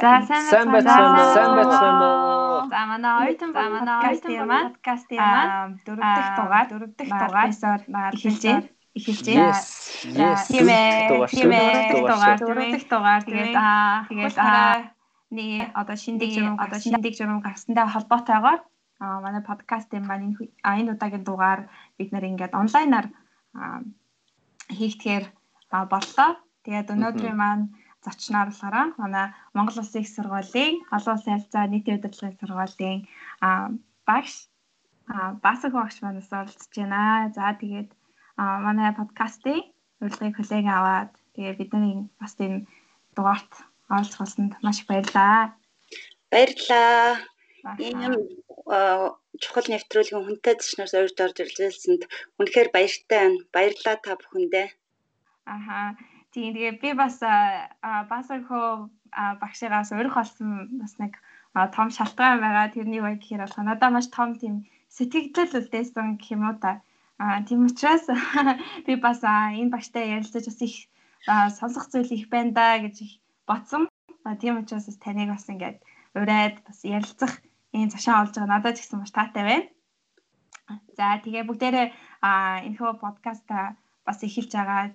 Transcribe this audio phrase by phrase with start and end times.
[0.00, 0.90] За сайн байна?
[1.34, 1.76] Сайн байна?
[2.72, 7.50] За манай оюутан за манай оюутан маань подкастын маань дөрөв дэх дугаар дөрөв дэх дугаар
[8.16, 8.68] эхэлж байна.
[8.98, 9.52] Эхэлж байна.
[10.48, 11.26] Тийм ээ.
[11.28, 11.72] Тийм ээ.
[12.08, 14.92] Дугаар дөрөв дэх дугаар тэгээд аа тэгээд аа
[15.32, 18.60] нэг одоо журам одоо шиндэг журам гарсантай холбоотойгоор
[19.00, 20.36] аа манай подкастын маань энэ
[20.80, 21.60] энэ удаагийн дугаар
[21.96, 23.06] бид нэр ингээд онлайнаар
[24.78, 25.24] хийгдэхээр
[25.92, 26.30] боллоо.
[26.64, 27.64] Тэгээд өнөөдрийн маань
[28.04, 33.00] зочноор болохоор манай Монгол Улсын их сургуулийн олон улсын харилцаа нийтийн удирдлагын сургуулийн
[34.08, 34.34] багш
[35.44, 37.30] Басаг багш манаас оролцож байна.
[37.36, 37.90] За тэгээд
[38.66, 39.60] манай подкастын
[40.02, 42.66] урилгыг хүлээн аваад тэгээд бидний бас энэ
[43.16, 43.52] дугаарт
[43.92, 45.52] оролцох болсонд маш их баярлалаа.
[46.32, 47.18] Баярлалаа.
[47.86, 48.06] Энэ
[49.42, 52.02] чухал нэвтрүүлгийн хүнтэй зочноос урьд орж иржэлсэнд
[52.38, 53.38] үнэхээр баяртай байна.
[53.54, 54.68] Баярлалаа та бүхэндээ.
[55.54, 55.78] Аха.
[56.32, 57.20] Тийм тэгээ би бас
[58.12, 58.66] басархөө
[59.40, 61.12] багшигаас урих болсон бас нэг
[61.76, 62.72] том шалтгаан байгаа.
[62.72, 64.54] Тэрний баг гэхээр болох надад маш том тийм
[64.96, 66.80] сэтгэгдэл үлдээсэн гэх юм уу та.
[67.20, 68.08] А тийм учраас
[68.86, 70.76] би бас энэ багштай ярилцаж бас их
[71.58, 72.96] сонсох зүйл их байна да гэж
[73.46, 73.82] бодсон.
[74.40, 75.78] Тийм учраас бас таныг бас ингээд
[76.16, 77.32] ураад бас ярилцах
[77.76, 79.68] энэ цашаа олж байгаа надад ч гэсэн маш таатай байна.
[80.96, 81.88] За тэгээ бүгдээрээ
[82.66, 84.92] энэ хөө подкаста бас эхэлж байгаа.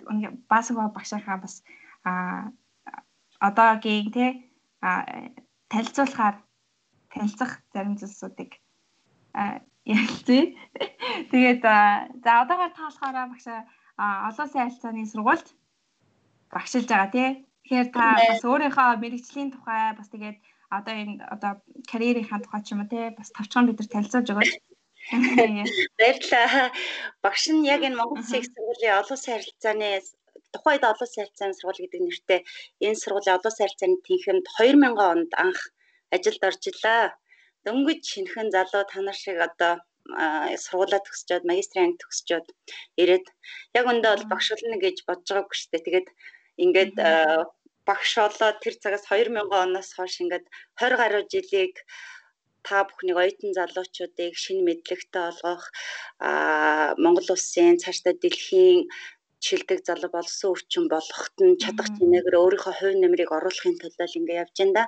[0.52, 1.63] Бас багшаахаа бас
[3.47, 4.30] одоогийн тий
[5.72, 6.36] танилцуулахаар
[7.11, 8.52] танилцах зарим зүйлсүүдийг
[9.86, 10.44] ярилцъя.
[11.31, 11.61] Тэгээд
[12.23, 13.47] за одоогоор та болохоор багш
[13.97, 15.47] олон улсын харилцааны сургуульд
[16.52, 17.30] багшилж байгаа тий.
[17.64, 20.38] Тэгэхээр та бас өөрийнхөө мэрэгжлийн тухай бас тэгээд
[20.69, 21.52] одоо энэ одоо
[21.92, 24.52] карьерийнхаа тухай ч юм уу тий бас товчхон бид нар танилцуулж өгөөч.
[25.08, 26.72] Баярлалаа.
[27.23, 29.89] Багш нь яг энэ Монгол Улсын сургуулийн олон улсын харилцааны
[30.53, 32.41] тухайд олон улсын харилцааны сургууль гэдэг нэртэй
[32.86, 35.59] энэ сургуулийн олон улсын харилцааны тэнхимд 2000 онд анх
[36.16, 37.03] ажилд орж илаа.
[37.64, 39.73] Дөнгөж шинхэн залуу та нар шиг одоо
[40.66, 42.47] сургуулаа төгсчөөд магистрийн анги төгсчөөд
[43.02, 43.27] ирээд
[43.80, 45.86] яг өндөө бол багш болно гэж бодож байгаагүй шүү дээ.
[45.87, 46.08] Тэгээд
[46.64, 46.95] ингээд
[47.87, 50.45] багш болоод тэр цагаас 2000 оноос хойш ингээд
[50.80, 51.76] 20 гаруй жилийг
[52.67, 55.64] та бүхнийг оюутан залуучуудыг шинэ мэдлэгтэй олгох
[56.28, 58.80] аа Монгол улсын цаашдаа дэлхийн
[59.45, 64.33] шилдэг залуу болсон өвчин болгоход нь чадах чинээгээр өөрийнхөө хувь нэмрийг оруулахын тулд л ингэ
[64.44, 64.83] явж байна да.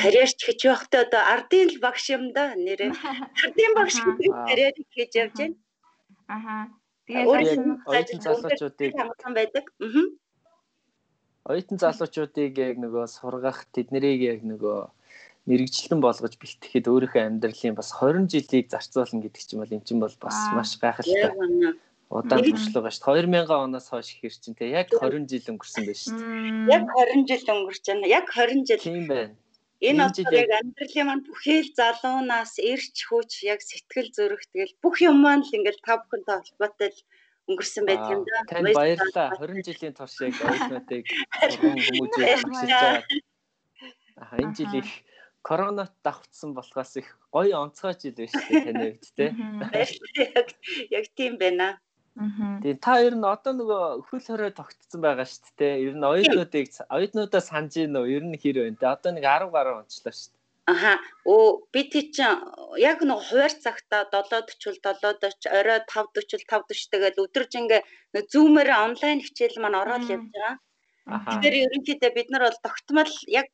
[0.00, 2.90] Карьерч хийж байхдаа одоо ардын л багш юм да нэрээ.
[3.44, 5.56] Ардын багш гэдэг карьер хийж явж байна.
[6.36, 6.54] Аха.
[7.06, 7.26] Тэгээд
[7.90, 8.92] оюутан залуучуудыг
[9.38, 9.64] байдаг.
[9.80, 10.06] Аа.
[11.50, 14.80] Оюутан залуучуудыг яг нөгөө сургах тэднийг яг нөгөө
[15.44, 20.16] мэрэгчлэн болгож бэлтгэхэд өөрийнхөө амьдралын бас 20 жилийг зарцуулна гэдэг чинь бол эн чинь бол
[20.16, 21.36] бас маш гайхалтай.
[22.08, 23.44] Удаан туршлага шүү дээ.
[23.44, 26.72] 2000 оноос хойш ихэр чинь те яг 20 жил өнгөрсөн байна шүү дээ.
[26.72, 28.06] Яг 20 жил өнгөрч байна.
[28.08, 28.80] Яг 20 жил.
[28.80, 29.34] Тийм байна.
[29.84, 35.20] Энэ одоо яг амьдралын маань бүхэл залуунаас эрч хүч яг сэтгэл зүрх тэгэл бүх юм
[35.20, 37.00] маань л ингээл та бүхэнтэй холбоотой л
[37.52, 38.64] өнгөрсөн байдаг юм да.
[38.72, 39.28] Баярлалаа.
[39.44, 41.04] 20 жилийн турш яг оюутнуудыг
[41.60, 43.02] хүмүүжээ багшилж байгаа.
[44.22, 44.88] Аа энэ жил их
[45.48, 49.26] коронавирус давхцсан болохоос их гоё онцгой жил шүү дээ таны хувьд те.
[50.36, 50.48] Яг
[50.96, 51.68] яг тийм байна.
[52.14, 55.74] Тэгээ та ер нь одоо нөгөө хөл хорой тогтцсон байгаа шүү дээ.
[55.86, 58.06] Ер нь оюутнуудыг оюутнуудаа санаж гин үү?
[58.16, 58.86] Ер нь хэр байна те.
[58.94, 60.42] Одоо нэг 10 гаруй онцлоо шүү дээ.
[60.72, 60.92] Аха.
[61.26, 62.40] Оо би тий чинь
[62.80, 67.82] яг нэг хуваар цагта 7:40 7:40 орой 5:40 5:40 тэгээд өдрөж ингээ
[68.32, 70.54] зүүмээр онлайн хичээл маань ороод явж байгаа.
[71.04, 73.48] Тэгэхээр ерөнхийдөө бид нар бол тогтмол яг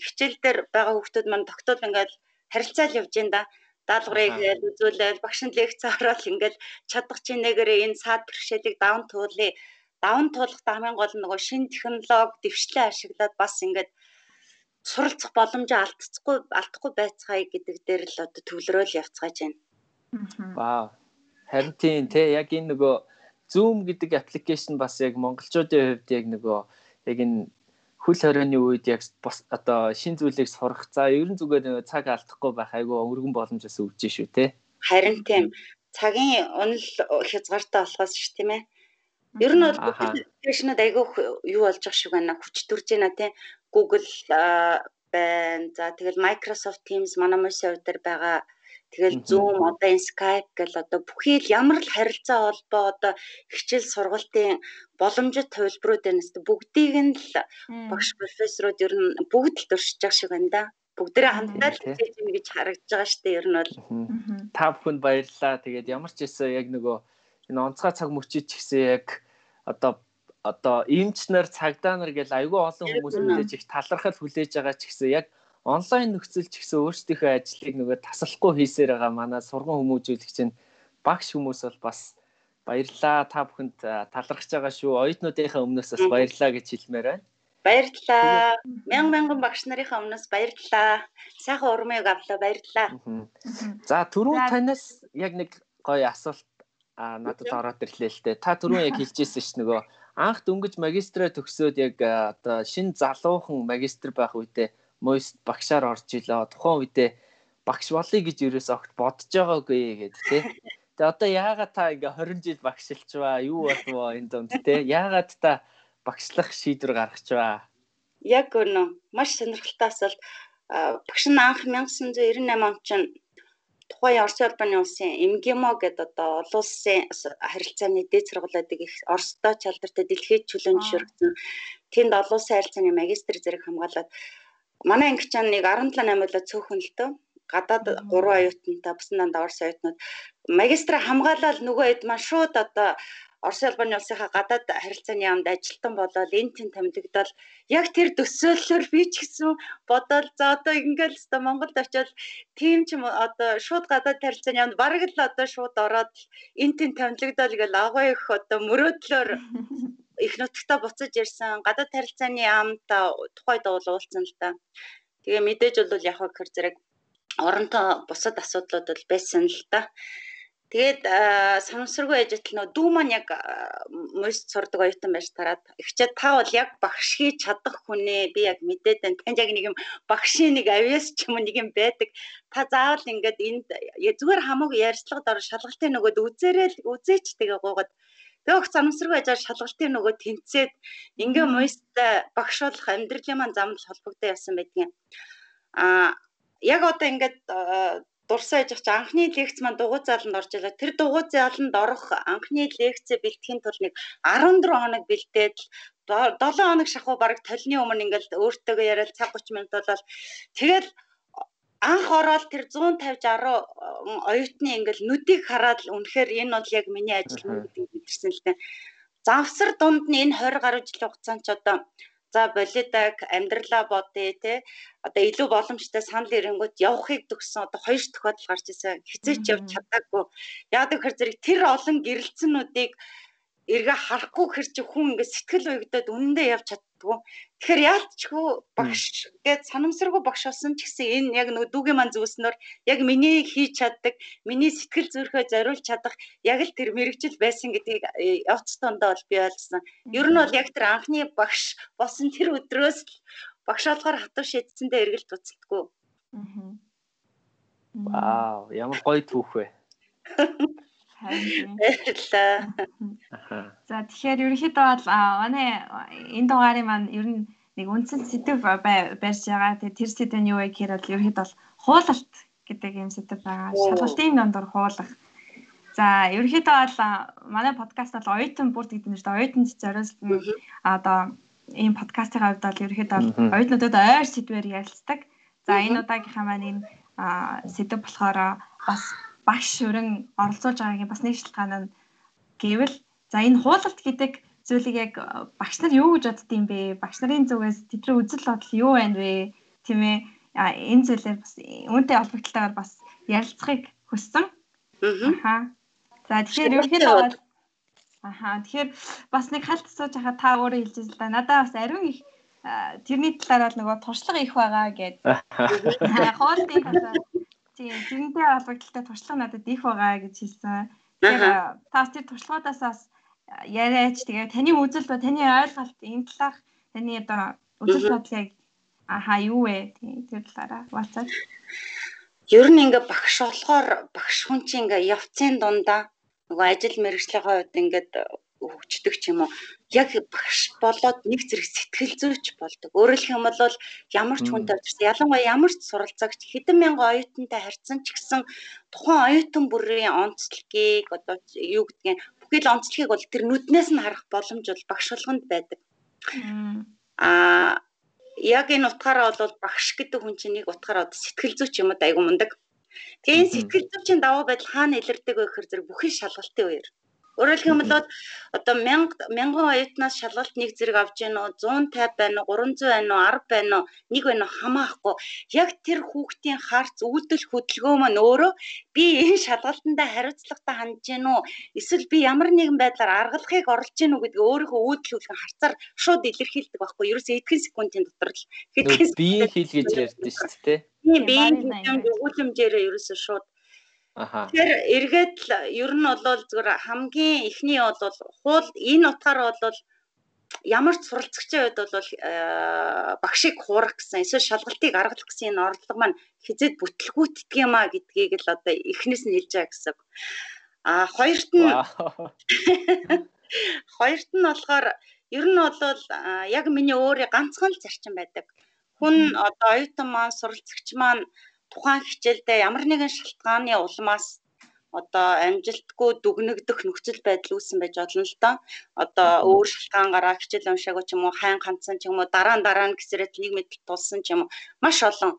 [0.00, 2.14] хичээл дээр байгаа хүүхдүүд маань тогтвол ингээл
[2.52, 3.42] харилцаал явж байна да.
[3.88, 6.56] Даалгаврыг үзүүлээл багш нь лекц ороод ингээл
[6.90, 9.52] чадах чинээгээр энэ саад бэрхшээлийг даван туулъя.
[10.00, 13.90] Даван туулах хамгийн гол нь нөгөө шин технологи дэвшлээ ашиглаад бас ингээд
[14.84, 19.58] суралцах боломжоо алдчихгүй алдахгүй байцгаая гэдэг дээр л одоо төвлөрөөл явцгааж байна.
[20.56, 20.84] Вау.
[21.50, 22.94] Харин тийм те яг энэ нөгөө
[23.48, 26.58] Zoom гэдэг аппликейшн бас яг монголчуудын хувьд яг нөгөө
[27.08, 27.48] яг энэ
[27.96, 30.88] хөл хорионы үед яг бас одоо шин зүйлийг сурах.
[30.92, 34.44] За ерөн зүгээр цаг алдахгүй байх айгүй өргөн боломжос өгч шүү те.
[34.88, 35.52] Харин тийм
[35.96, 36.86] цагийн унал
[37.30, 38.62] хязгаартай болохоос ш тийм ээ.
[39.44, 41.04] Ер нь бол аппликейшнуд айгүй
[41.54, 42.38] юу болж байгаа шиг байна.
[42.38, 43.32] Хүч төрж байна те.
[43.72, 45.72] Google байна.
[45.76, 48.44] За тэгэл Microsoft Teams манай мөсөө өдөр байгаа
[48.92, 53.12] Тэгэл Zoom одоо энэ Skype гэл одоо бүхий л ямар л харилцаа холбоо одоо
[53.52, 54.64] хичээл сургалтын
[54.96, 57.32] боломжит хувилбарууд байна гэсэн бүгдийг нь л
[57.92, 60.62] багш профессорууд ер нь бүгд л дуршиж байгаа шиг байна да.
[60.96, 63.72] Бүгдээрээ хамтдаа л хийж юм гэж харагдаж байгаа шүү дээ ер нь бол.
[64.56, 65.62] Та бүхэнд баярлалаа.
[65.62, 66.96] Тэгээд ямар ч байсан яг нөгөө
[67.52, 69.06] энэ онцгой цаг мөчид ч гэсэн яг
[69.68, 70.00] одоо
[70.42, 74.82] одоо эмч нар цагдаа нар гэл айгүй олон хүмүүс мэдээж их талархал хүлээж байгаа ч
[74.88, 75.26] гэсэн яг
[75.68, 80.56] онлайн нөхцөл ч гэсэн өөрсдийнхөө ажлыг нөгөө тасалахгүй хийсээр байгаа манай сургууль хүмүүжүүлэгч нь
[81.04, 82.00] багш хүмүүс бол бас
[82.64, 83.76] баярлаа та бүхэнд
[84.12, 87.24] талархаж байгаа шүү оюутнуудынхаа өмнөөс бас баярлаа гэж хэлмээр байна.
[87.68, 88.56] Баярлалаа.
[88.88, 91.04] Мянган мянган багш нарынхаа өмнөөс баярлалаа.
[91.36, 92.88] Сайхан урмыг авлаа баярлалаа.
[93.84, 95.52] За түрүү танаас яг нэг
[95.84, 96.48] гоё асуулт
[96.96, 98.36] надад ороод ирлээ л дээ.
[98.40, 99.80] Та түрүү яг хэлжсэн ш нөгөө
[100.16, 106.50] анх дөнгөж магистраа төгсөөд яг одоо шин залуухан магистр байх үедээ мост багшаар орж илээ.
[106.52, 107.10] Тухайн үедээ
[107.68, 110.42] багш болъё гэж ерөөс огт бодож байгаагүй гэдэг тий.
[110.96, 113.44] Тэгээ одоо яагаад та ингээ 20 жил багшилчваа?
[113.44, 114.80] Юу болов энэ донд тий?
[114.82, 115.62] Яагаад та
[116.06, 117.60] багшлах шийдвэр гаргаж байгаа.
[118.24, 118.98] Яг үнэ.
[119.12, 120.20] Маш сонирхолтой асуулт.
[121.08, 123.06] Багш нь анх 1998 онд чинь
[123.88, 127.08] тухайн Орос улбаны улсын МГИМО гэдэг одоо олон улсын
[127.52, 131.30] харилцааны дээд сургуулиудыг их Оростой чалдартай дэлхийд чөлөөнд шүргсэн.
[131.92, 134.08] Тэнд олон улсын харилцааны магистр зэрэг хамгаалаад
[134.84, 137.10] манай ангич чан нэг 17 8-уулаа цөөхөн л дөө
[137.52, 139.96] гадаад 3 оюутантай бусан дандаа Орос оюутнууд.
[140.60, 142.90] Магистра хамгаалаад нөгөө хэд маань шууд одоо
[143.46, 147.30] Орос улбаны улсынхаа гадаад харилцааны яамд ажилтан болоод энэ тэн томилогдол
[147.78, 149.50] яг тэр төсөөллөөр би ч гэсэн
[149.90, 152.10] бодоод за одоо ингээл өстой Монголд очиод
[152.58, 152.90] тийм ч
[153.24, 156.12] одоо шууд гадаад харилцааны яамд бараг л одоо шууд ороод
[156.62, 159.28] энэ тэн томилогдол гэл агуу их одоо мөрөөдлөөр
[160.26, 163.04] их нутагтаа буцаж ирсэн гадаад харилцааны яамтай
[163.36, 164.48] тухайд уулзсан л та.
[165.22, 166.76] Тэгээ мэдээж бол яг хэр зэрэг
[167.46, 169.80] оронтой бусад асуудлууд бол байсан л та.
[170.68, 171.00] Тэгээд
[171.64, 173.30] самсаргүй ажил нөө дүү маань яг
[174.22, 178.60] мост сурдаг оюутан байж тараад ихчээд та бол яг багш хийж чадах хүнээ би яг
[178.60, 179.16] мэдээд байна.
[179.24, 179.76] Танд яг нэг юм
[180.12, 182.12] багшийн нэг авьяас ч юм уу нэг юм байдаг.
[182.52, 183.66] Та заавал ингээд энд
[184.20, 187.88] зүгээр хамаагүй ярьцлагад ор шалгалтын нөгөөд үзээрэл үзээч тэгээ гуугаад
[188.48, 190.72] Тэгээ их замсргүй ажаар шалгалтын нөгөө тэнцээд
[191.20, 191.84] ингээ мост
[192.32, 194.90] багш болох амьдралын маань замд холбогдоо явсан байдгийн.
[195.76, 196.16] А
[196.64, 197.36] яг одоо ингээд
[198.28, 200.72] дурсаа яж чи анхны лекц маань дугуй зааланд орж илаа.
[200.80, 203.92] Тэр дугуй зааланд орох анхны лекцээ бэлтгэхийн тулд нэг
[204.24, 205.56] 14 хоног бэлдээд
[206.08, 210.02] 7 хоног шахуу баг толны өмнө ингээл өөртөөгөө яриад цаг 30 минут болол
[210.56, 210.88] тэгэл
[211.80, 217.16] анх ороод тэр 150 60 оюутны ингээл нүдийг хараад л үнэхээр энэ бол яг миний
[217.18, 218.56] ажил мөн гэдэг мэдэрсэн л дээ.
[219.26, 221.76] Завсар дунд нь энэ 20 гаруй жилийн хугацаанд ч одоо
[222.34, 224.54] За болидаг амьдралаа бодъё те.
[225.06, 229.00] Одоо илүү боломжтой санал ирэнгүүт явахыг төгссөн одоо хоёр тохиолдол гарч ирсэн.
[229.10, 230.24] Хизээч явж чадаагүй.
[230.76, 232.92] Яг гэхээр зэрэг тэр олон гэрэлцэнүүдийг
[233.68, 237.16] эргээ харахгүй хэр чи хүн ингээд сэтгэл уягдаад үнэндээ явж чаддгүй.
[237.60, 239.04] Тэгэхээр яалтчгүй багш
[239.44, 242.56] гээд санамсаргүй багш болсон ч гэсэн энэ яг нүдүүгийн ман зүйлснээр
[242.88, 244.16] яг миний хийж чаддаг,
[244.48, 246.16] миний сэтгэл зүрхөө зориулж чадах
[246.48, 249.84] яг л тэр мэрэгжил байсан гэдгийг э, явц тундаа бол би ойлгосон.
[250.16, 253.14] Ер нь бол яг тэр анхны багш болсон тэр өдрөөс л
[253.68, 255.82] багш болохоор хатуу шийдсэндээ эргэлт туцалдаггүй.
[257.92, 259.64] Вау, ямар гоё түүх вэ?
[261.22, 262.54] Баярлалаа.
[263.88, 265.68] За тэгэхээр ерөнхийдөө бол манай
[266.38, 267.42] энэ дугаарыг маань ер нь
[267.74, 269.78] нэг үндсэн сэдв барьж байгаа.
[269.82, 272.32] Тэгээ тэр сэдв нь юу вэ гэхээр бол ерөнхийдөө бол хуулалт
[272.66, 273.74] гэдэг юм сэдв байгаа.
[273.74, 275.10] Шалгалтын дондор хуулах.
[275.98, 276.96] За ерөнхийдөө бол
[277.50, 279.34] манай подкаст бол оюутан бүрд гэдэг дээ.
[279.34, 280.22] Оюутанд зориулсан
[280.86, 281.18] одоо
[281.74, 285.26] ийм подкастын хувьд бол ерөнхийдөө бол оюутнуудад ойр сэдвээр ярилцдаг.
[285.66, 286.82] За энэ удаагийнхаа маань энэ
[287.74, 289.02] сэдв болохоор бас
[289.48, 291.92] багш өрн оролцуулж байгаагийн бас нэг шалтгаан нь
[292.60, 292.96] гэвэл
[293.32, 294.32] за энэ хуулалт гэдэг
[294.68, 295.12] зүйлийг яг
[295.60, 297.00] багш нар юу гэж бодд юм бэ?
[297.00, 299.56] Багш нарын зүгээс тэдний үзэл бодол юу байна вэ?
[299.88, 300.18] Тийм ээ.
[300.92, 302.90] Энэ зүйлээр бас үүнтэй холбогдлолтойгоор бас
[303.24, 304.44] ярилцахыг хүссэн.
[305.48, 305.72] Аа.
[306.28, 307.36] За тэгэхээр ерөнхийдөө бол
[308.28, 308.88] Аха тэгэхээр
[309.32, 311.32] бас нэг халт сууж хахад та өөрөө хэлж байгаа.
[311.32, 312.20] Надаа бас ариун их
[313.06, 315.22] тэрний талаар бол нөгөө туршлага их байгаа гэдэг.
[316.36, 317.16] Хоолтын талаар
[317.78, 320.90] Тийм, тэрнтэй холбогдлолтой туршлага надад их байгаа гэж хэлсэн.
[321.22, 321.54] Тэгэхээр
[321.94, 323.00] та тэр туршлагаудаас бас
[323.62, 326.56] яриач тэгээ таны үзэл ба таны ойлголт энэ талаар
[326.90, 327.42] таны одоо
[327.78, 328.50] үзэл бодлыг
[329.06, 329.94] аха юу вэ?
[330.26, 331.30] Тэр талаараа хуваалцаач.
[332.50, 336.10] Ер нь ингээ багш болохоор багш хүн чинь ингээ явцын дундаа
[336.50, 338.10] нөгөө ажил мэргэжлийн хувьд ингээд
[338.58, 339.50] хөгждөг ч юм уу
[339.90, 342.90] яг багш болоод нэг зэрэг сэтгэл зүйч болдог.
[342.92, 343.76] Хэлэх юм бол
[344.12, 348.44] ямар ч хүнтэй уулзсан ялангуяа ямар ч суралцагч хэдэн мянган оюутантай харьцсан ч гэсэн
[348.92, 354.66] тухайн оюутан бүрийн онцлогийг одоо юу гэдгийг бүхэл онцлогийг бол тэр нүднээс нь харах боломж
[354.68, 355.80] бол багш болгонд байдаг.
[357.16, 357.80] Аа
[358.36, 362.60] яг энэ утгаараа бол багш гэдэг хүн чинь нэг утгаараа сэтгэл зүйч юм айгу мундаг.
[363.24, 366.88] Тэгээ сэтгэл зүйчийн давуу байдал хаана илэрдэг вэ гэхээр зэрэг бүхэл шалгалтын үеэр
[367.38, 367.94] Өөрөөр хэлбэл
[368.58, 371.54] одоо 1000 1000 оюутнаас шалгалт нэг зэрэг авч яана уу?
[371.54, 372.58] 150 байна уу?
[372.58, 373.22] 300 байна уу?
[373.30, 373.86] 10 байна уу?
[374.10, 374.56] Нэг байна уу?
[374.58, 375.14] Хамаахгүй.
[375.54, 378.52] Яг тэр хүүхдийн харц үүдэл хөдөлгөөн маань өөрөө
[378.90, 381.40] би энэ шалгалтандаа хариуцлагатай хандж гэнэ үү
[381.78, 386.22] эсвэл би ямар нэгэн байдлаар аргалахыг оролж гэнэ үү гэдгийг өөрийнхөө үүдэл хөдөлгөөн харцаар шууд
[386.26, 387.12] илэрхийлдэг байхгүй юу?
[387.18, 388.42] Ерөөсөө эдгээр секундын дотор л
[389.18, 390.78] биеийн хэл гэж ярьдэн шүү дээ.
[391.06, 391.22] Тийм
[391.70, 393.44] хэл өгүүлэмжээрээ ерөөсөө шууд
[394.18, 399.78] Тэгэхээр эргээд л ер нь бол зүгээр хамгийн эхний бол хуул энэ утгаараа бол
[400.64, 405.98] ямар ч суралцагчийн хувьд бол э, багшийг хуурах гэсэн эсвэл шалгалтыг аргалах гэсэн энэ орлого
[405.98, 409.94] маань хизээд бүтлгүүтдэг юм а гэдгийг л одоо эхнээс нь хэлж байгаа гэсэн.
[410.88, 411.68] А хоёрт нь
[413.98, 414.86] хоёрт нь болохоор
[415.38, 416.02] ер нь бол
[416.58, 418.46] яг миний өөрийн ганцхан л зарчим байдаг.
[418.98, 421.22] Хүн одоо оюутан маань суралцагч маань
[421.72, 424.26] тухайн хичээлдээ ямар нэгэн шалтгааны улмаас
[424.98, 428.54] одоо амжилтгүй дүгнэгдэх нөхцөл байдал үүссэн байж болно л доо.
[429.02, 432.66] Одоо өөр шалтгаангаараа хичээл уншаагүй ч юм уу, хайн ганцсан ч юм уу, дараа нь
[432.66, 435.32] дараа нь гэсрээд нэг мэдл тулсан ч юм уу, маш олон.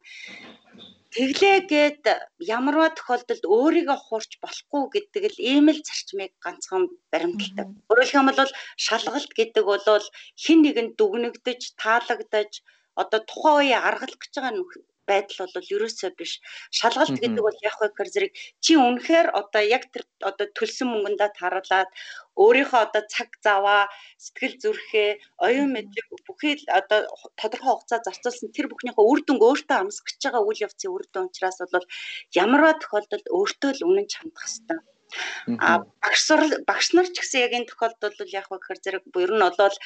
[1.10, 2.04] Тэглээгээд
[2.56, 7.68] ямарваа тохиолдолд өөрийгөө хуурч болохгүй гэдэг л ийм л зарчмыг ганцхан баримталдаг.
[7.90, 8.54] Өөрөөр хэлбэл
[8.86, 10.06] шалгалт гэдэг бол
[10.44, 12.52] хин нэгэнд дүгнэгдэж, таалагдаж
[13.02, 14.54] одоо тухайн үеийн аргалах гэж байгаа
[15.10, 16.32] байдал бол ерөөсөө биш.
[16.78, 18.32] Шалгалт гэдэг бол яг гэхээр зэрэг
[18.64, 21.90] чи үнэхээр одоо яг тэр одоо төлсөн мөнгөндөө таруулаад
[22.44, 23.84] өөрийнхөө одоо цаг заваа,
[24.24, 25.12] сэтгэл зүрхээ,
[25.46, 27.00] оюун мэдлэг бүхий л одоо
[27.40, 31.60] тодорхой хугацаа зарцуулсан тэр бүхнийхээ үр дүнг өөртөө амсгаж байгаа үйл явцын үр дүн учраас
[31.74, 31.88] бол
[32.44, 34.80] ямарваа тохиолдолд өөртөө л үнэн чандах хэрэгтэй.
[35.58, 36.30] А багш
[36.70, 39.78] багш нар ч гэсэн яг энэ тохиолдолд бол яг вэ гэхээр зэрэг ер нь бол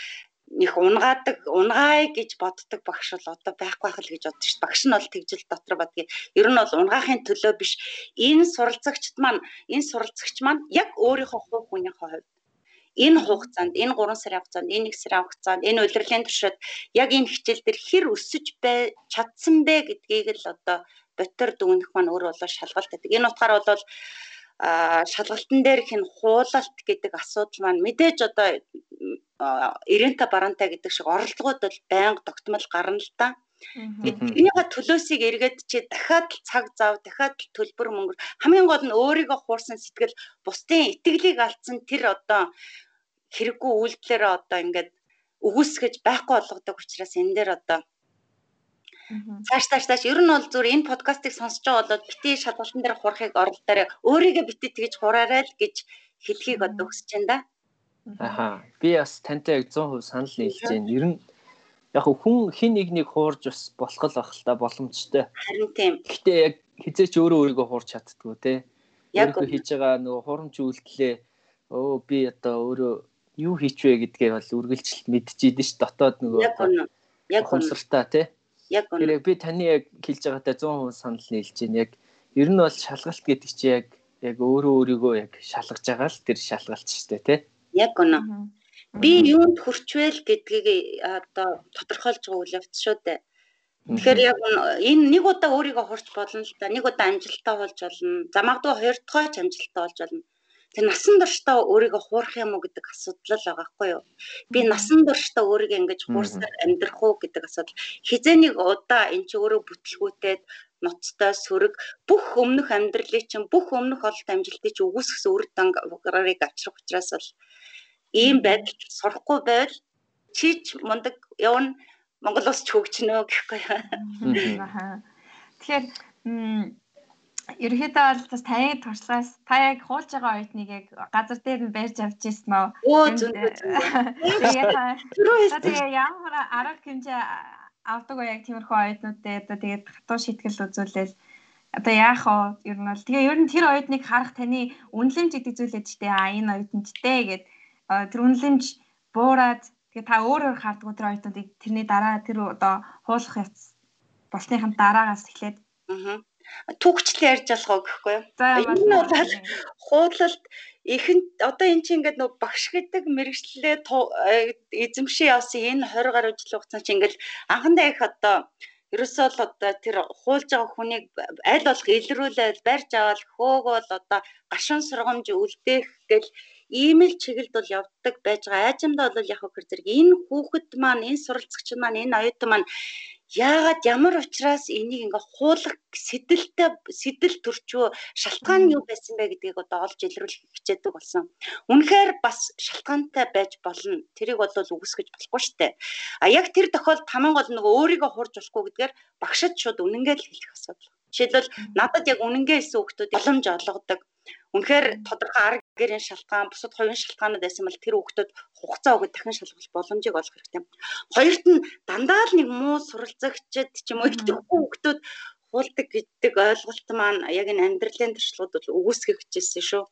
[0.51, 4.63] их унгаадаг унгаая гэж боддог багш бол одоо байхгүй байх л гэж боддог шүү.
[4.63, 6.07] Багш нь бол тэгжил дотор бодгийг.
[6.35, 7.71] Ер нь бол унгаахын төлөө биш.
[8.15, 9.41] Энэ суралцагчд маань
[9.73, 12.27] энэ суралцагч маань яг өөрийнхөө хувь хүнийхээ хувьд
[13.05, 16.55] энэ хугацаанд энэ 3 сарын хугацаанд энэ 1 сарын хугацаанд энэ удирдлагын туршид
[16.93, 20.77] яг энэ хичээл дээр хэр өсөж бай чадсан бэ гэдгийг л одоо
[21.17, 23.09] ботор дүгнэх маань өөр болоо шалгалт гэдэг.
[23.17, 23.83] Энэ утгаар бол
[25.13, 28.47] шалгалтын дээр хин хуулалт гэдэг асуудал маань мэдээж одоо
[29.93, 33.27] ирэнта баранта гэдэг шиг оролцоогод бол байнга тогтмол гарна л та.
[34.03, 39.77] Тэрнийхээ төлөөсийг эргээд чи дахиад цаг зав, дахиад төлбөр мөнгө хамгийн гол нь өөрийгөө хуурсан
[39.79, 42.51] сэтгэл бусдын итгэлийг алдсан тэр одоо
[43.35, 44.89] хэрэггүй үйлдэлээрээ одоо ингээд
[45.47, 47.79] өгөөсгөж байхгүй болгодог учраас энэ дээр одоо
[49.47, 52.95] Цааш цааш цааш ер нь бол зүгээр энэ подкастыг сонсож байгаа болоод бити шалгалтын дээр
[52.99, 53.87] хурахыг оролдоорой.
[54.07, 55.75] Өөрийгөө бити тэгж хураарай л гэж
[56.23, 57.37] хэлхийг одоо хүсэж байна да.
[58.19, 58.63] Аха.
[58.79, 60.87] Би бас тантай яг 100% санал нийлж байна.
[60.87, 61.17] Ер нь
[61.93, 65.23] яг хүн хин нэгнийг хуурж бас болох л ах л та боломжтой.
[65.31, 65.93] Харин тийм.
[66.03, 68.53] Гэхдээ яг хизээч өөрөө өөрийгөө хуурч чаддгүй те.
[69.13, 71.15] Яг хийж байгаа нөгөө хурамч үйлдэлээ
[71.69, 72.93] өө би одоо өөрөө
[73.45, 76.83] юу хийчвэ гэдгээ бол үргэлжлэлт мэдчихийдэн ш дотоод нөгөө яг үнэ.
[77.29, 78.09] Яг үнэ.
[78.09, 78.21] те.
[78.73, 79.21] Яг үнэ.
[79.21, 81.77] Би таны яг хэлж байгаатай 100% санал нийлж байна.
[81.85, 81.91] Яг
[82.41, 83.87] ер нь бол шалгалт гэдэг чи яг
[84.25, 87.39] яг өөрөө өөрийгөө яг шалгаж байгаа л тэр шалгалт шүү дээ тий.
[87.77, 88.19] Яг үнэ.
[89.01, 90.67] Би юунд хүрчвэл гэдгийг
[91.01, 93.19] одоо тодорхойлж байгаа үйл явц шүү дээ.
[93.83, 94.37] Тэгэхээр яг
[94.89, 96.71] энэ нэг удаа өөрийгөө хурч болно л да.
[96.71, 98.11] Нэг удаа амжилттай болж болно.
[98.33, 100.21] За магадгүй хоёр дахь ч амжилттай болж болно.
[100.73, 104.01] Тэр насан туршдаа өөрийгөө хуурах юм уу гэдэг асуудал л байгаа байхгүй юу?
[104.49, 107.77] Би насан туршдаа өөрийгөө ингэж хуурсаар амьдрах уу гэдэг асуудал.
[108.09, 110.41] Хизээнийг удаа эн чи өөрөө бүтлгүүтээд
[110.83, 111.73] ноцтой сөрөг
[112.09, 117.29] бүх өмнөх амьдралыг чинь бүх өмнөх ололт амжилтыг чинь үгүйсгсэн үр дагаврыг авчрах учраас бол
[118.21, 119.75] ийм байдал сурахгүй байвал
[120.37, 121.77] чиж мундаг явна.
[122.23, 123.61] Монгол ус ч хөгжнө гэхгүй.
[125.59, 125.85] Тэгэхээр
[127.59, 131.97] ерөөхдөө бол бас таны туршлагаас та яг хуулж байгаа оюутныг яг газар дээр нь барьж
[131.99, 132.61] авч ирсэн мó.
[132.87, 133.51] Өө зүйтэй.
[135.59, 137.21] Тэгээ ямар арга хэмжээ
[137.83, 141.13] авдаг уу яг тиймэрхүү оюутнуудтай одоо тэгээд хатуу шийтгэл үзүүлэл
[141.77, 142.71] одоо яах вэ?
[142.71, 146.15] Ер нь бол тэгээ ер нь тэр оюутныг харах таны үнэлэмж гэдэг зүйлээд ч тэгээ
[146.15, 147.43] а энэ оюутнчтэй гэд
[148.11, 148.63] тэр үнэлэмж
[149.11, 153.75] буураад тэгээ та өөрөөр хардгуу тэр оюутнуудыг тэрний дараа тэр одоо хуулах яц
[154.31, 155.57] болсныхан дараагаас эхлээд
[155.91, 156.23] Аа
[156.83, 158.25] түгчлээ ярьж болохоо гэхгүй юу.
[158.39, 159.31] Энэ нь бол
[159.85, 160.43] хуудлалт
[160.95, 164.51] ихэнд одоо эн чинь ингээд нөө багш гэдэг мэрэгчлээ э,
[164.83, 167.15] эзэмшээ явсан энэ 20 гаруй жилийн хугацаанд чинь ингээд
[167.53, 168.37] анхандаа их одоо
[168.93, 171.05] ерөөсөө л одоо тэр хуулж байгаа хүнийг
[171.53, 174.19] аль болох илрүүлээд барьж аваад хөөгөөл одоо
[174.51, 176.27] гашуун сургамж үлдээх гэл
[176.81, 178.69] ийм л чиглэлд бол явдаг байж байгаа.
[178.73, 182.67] Айжмдаа бол яг хөр зэрэг энэ хүүхэд маань энэ суралцагч маань энэ оюутан маань
[183.33, 185.75] яагаад ямар учраас энийг ингээ хуулах
[186.07, 186.69] сэдэлтэй
[187.01, 187.85] сэдэл төрчөө
[188.21, 191.23] шалтгаан юу байсан бэ гэдгийг одоо олж илрүүлэх хичээдэг болсон.
[191.71, 194.05] Үнэхээр бас шалтгаантай байж болно.
[194.17, 195.71] Тэрийг бол үгүйсгэж болохгүй дээ.
[196.21, 200.27] А яг тэр тохиолдолд хамгийн гол нөгөө өөрийгөө хурж болохгүй гэдгээр багшд шууд үнэнгээ л
[200.29, 200.89] хэлэх асуудал.
[201.13, 204.01] Жишээлбэл надад яг үнэнгээ хэлсэн хүүхдүүд боломж олгодог
[204.55, 205.43] Үнэхээр тодорхой
[205.79, 210.33] гэрийн шалтгаан, бусад хувийн шалтгаанууд байсан бол тэр хүүхдүүд хугацаа өгöd дахин шалгах боломжийг олох
[210.35, 210.61] хэрэгтэй.
[211.15, 214.99] Хоёрт нь дандаа л нэг муу суралцагчд ч юм уу итгэхгүй хүүхдүүд
[215.49, 219.83] хуулдаг гэдэг ойлголт маань яг энэ амьдралын туршлагууд бол үгүйсгэх гэжсэн шүү.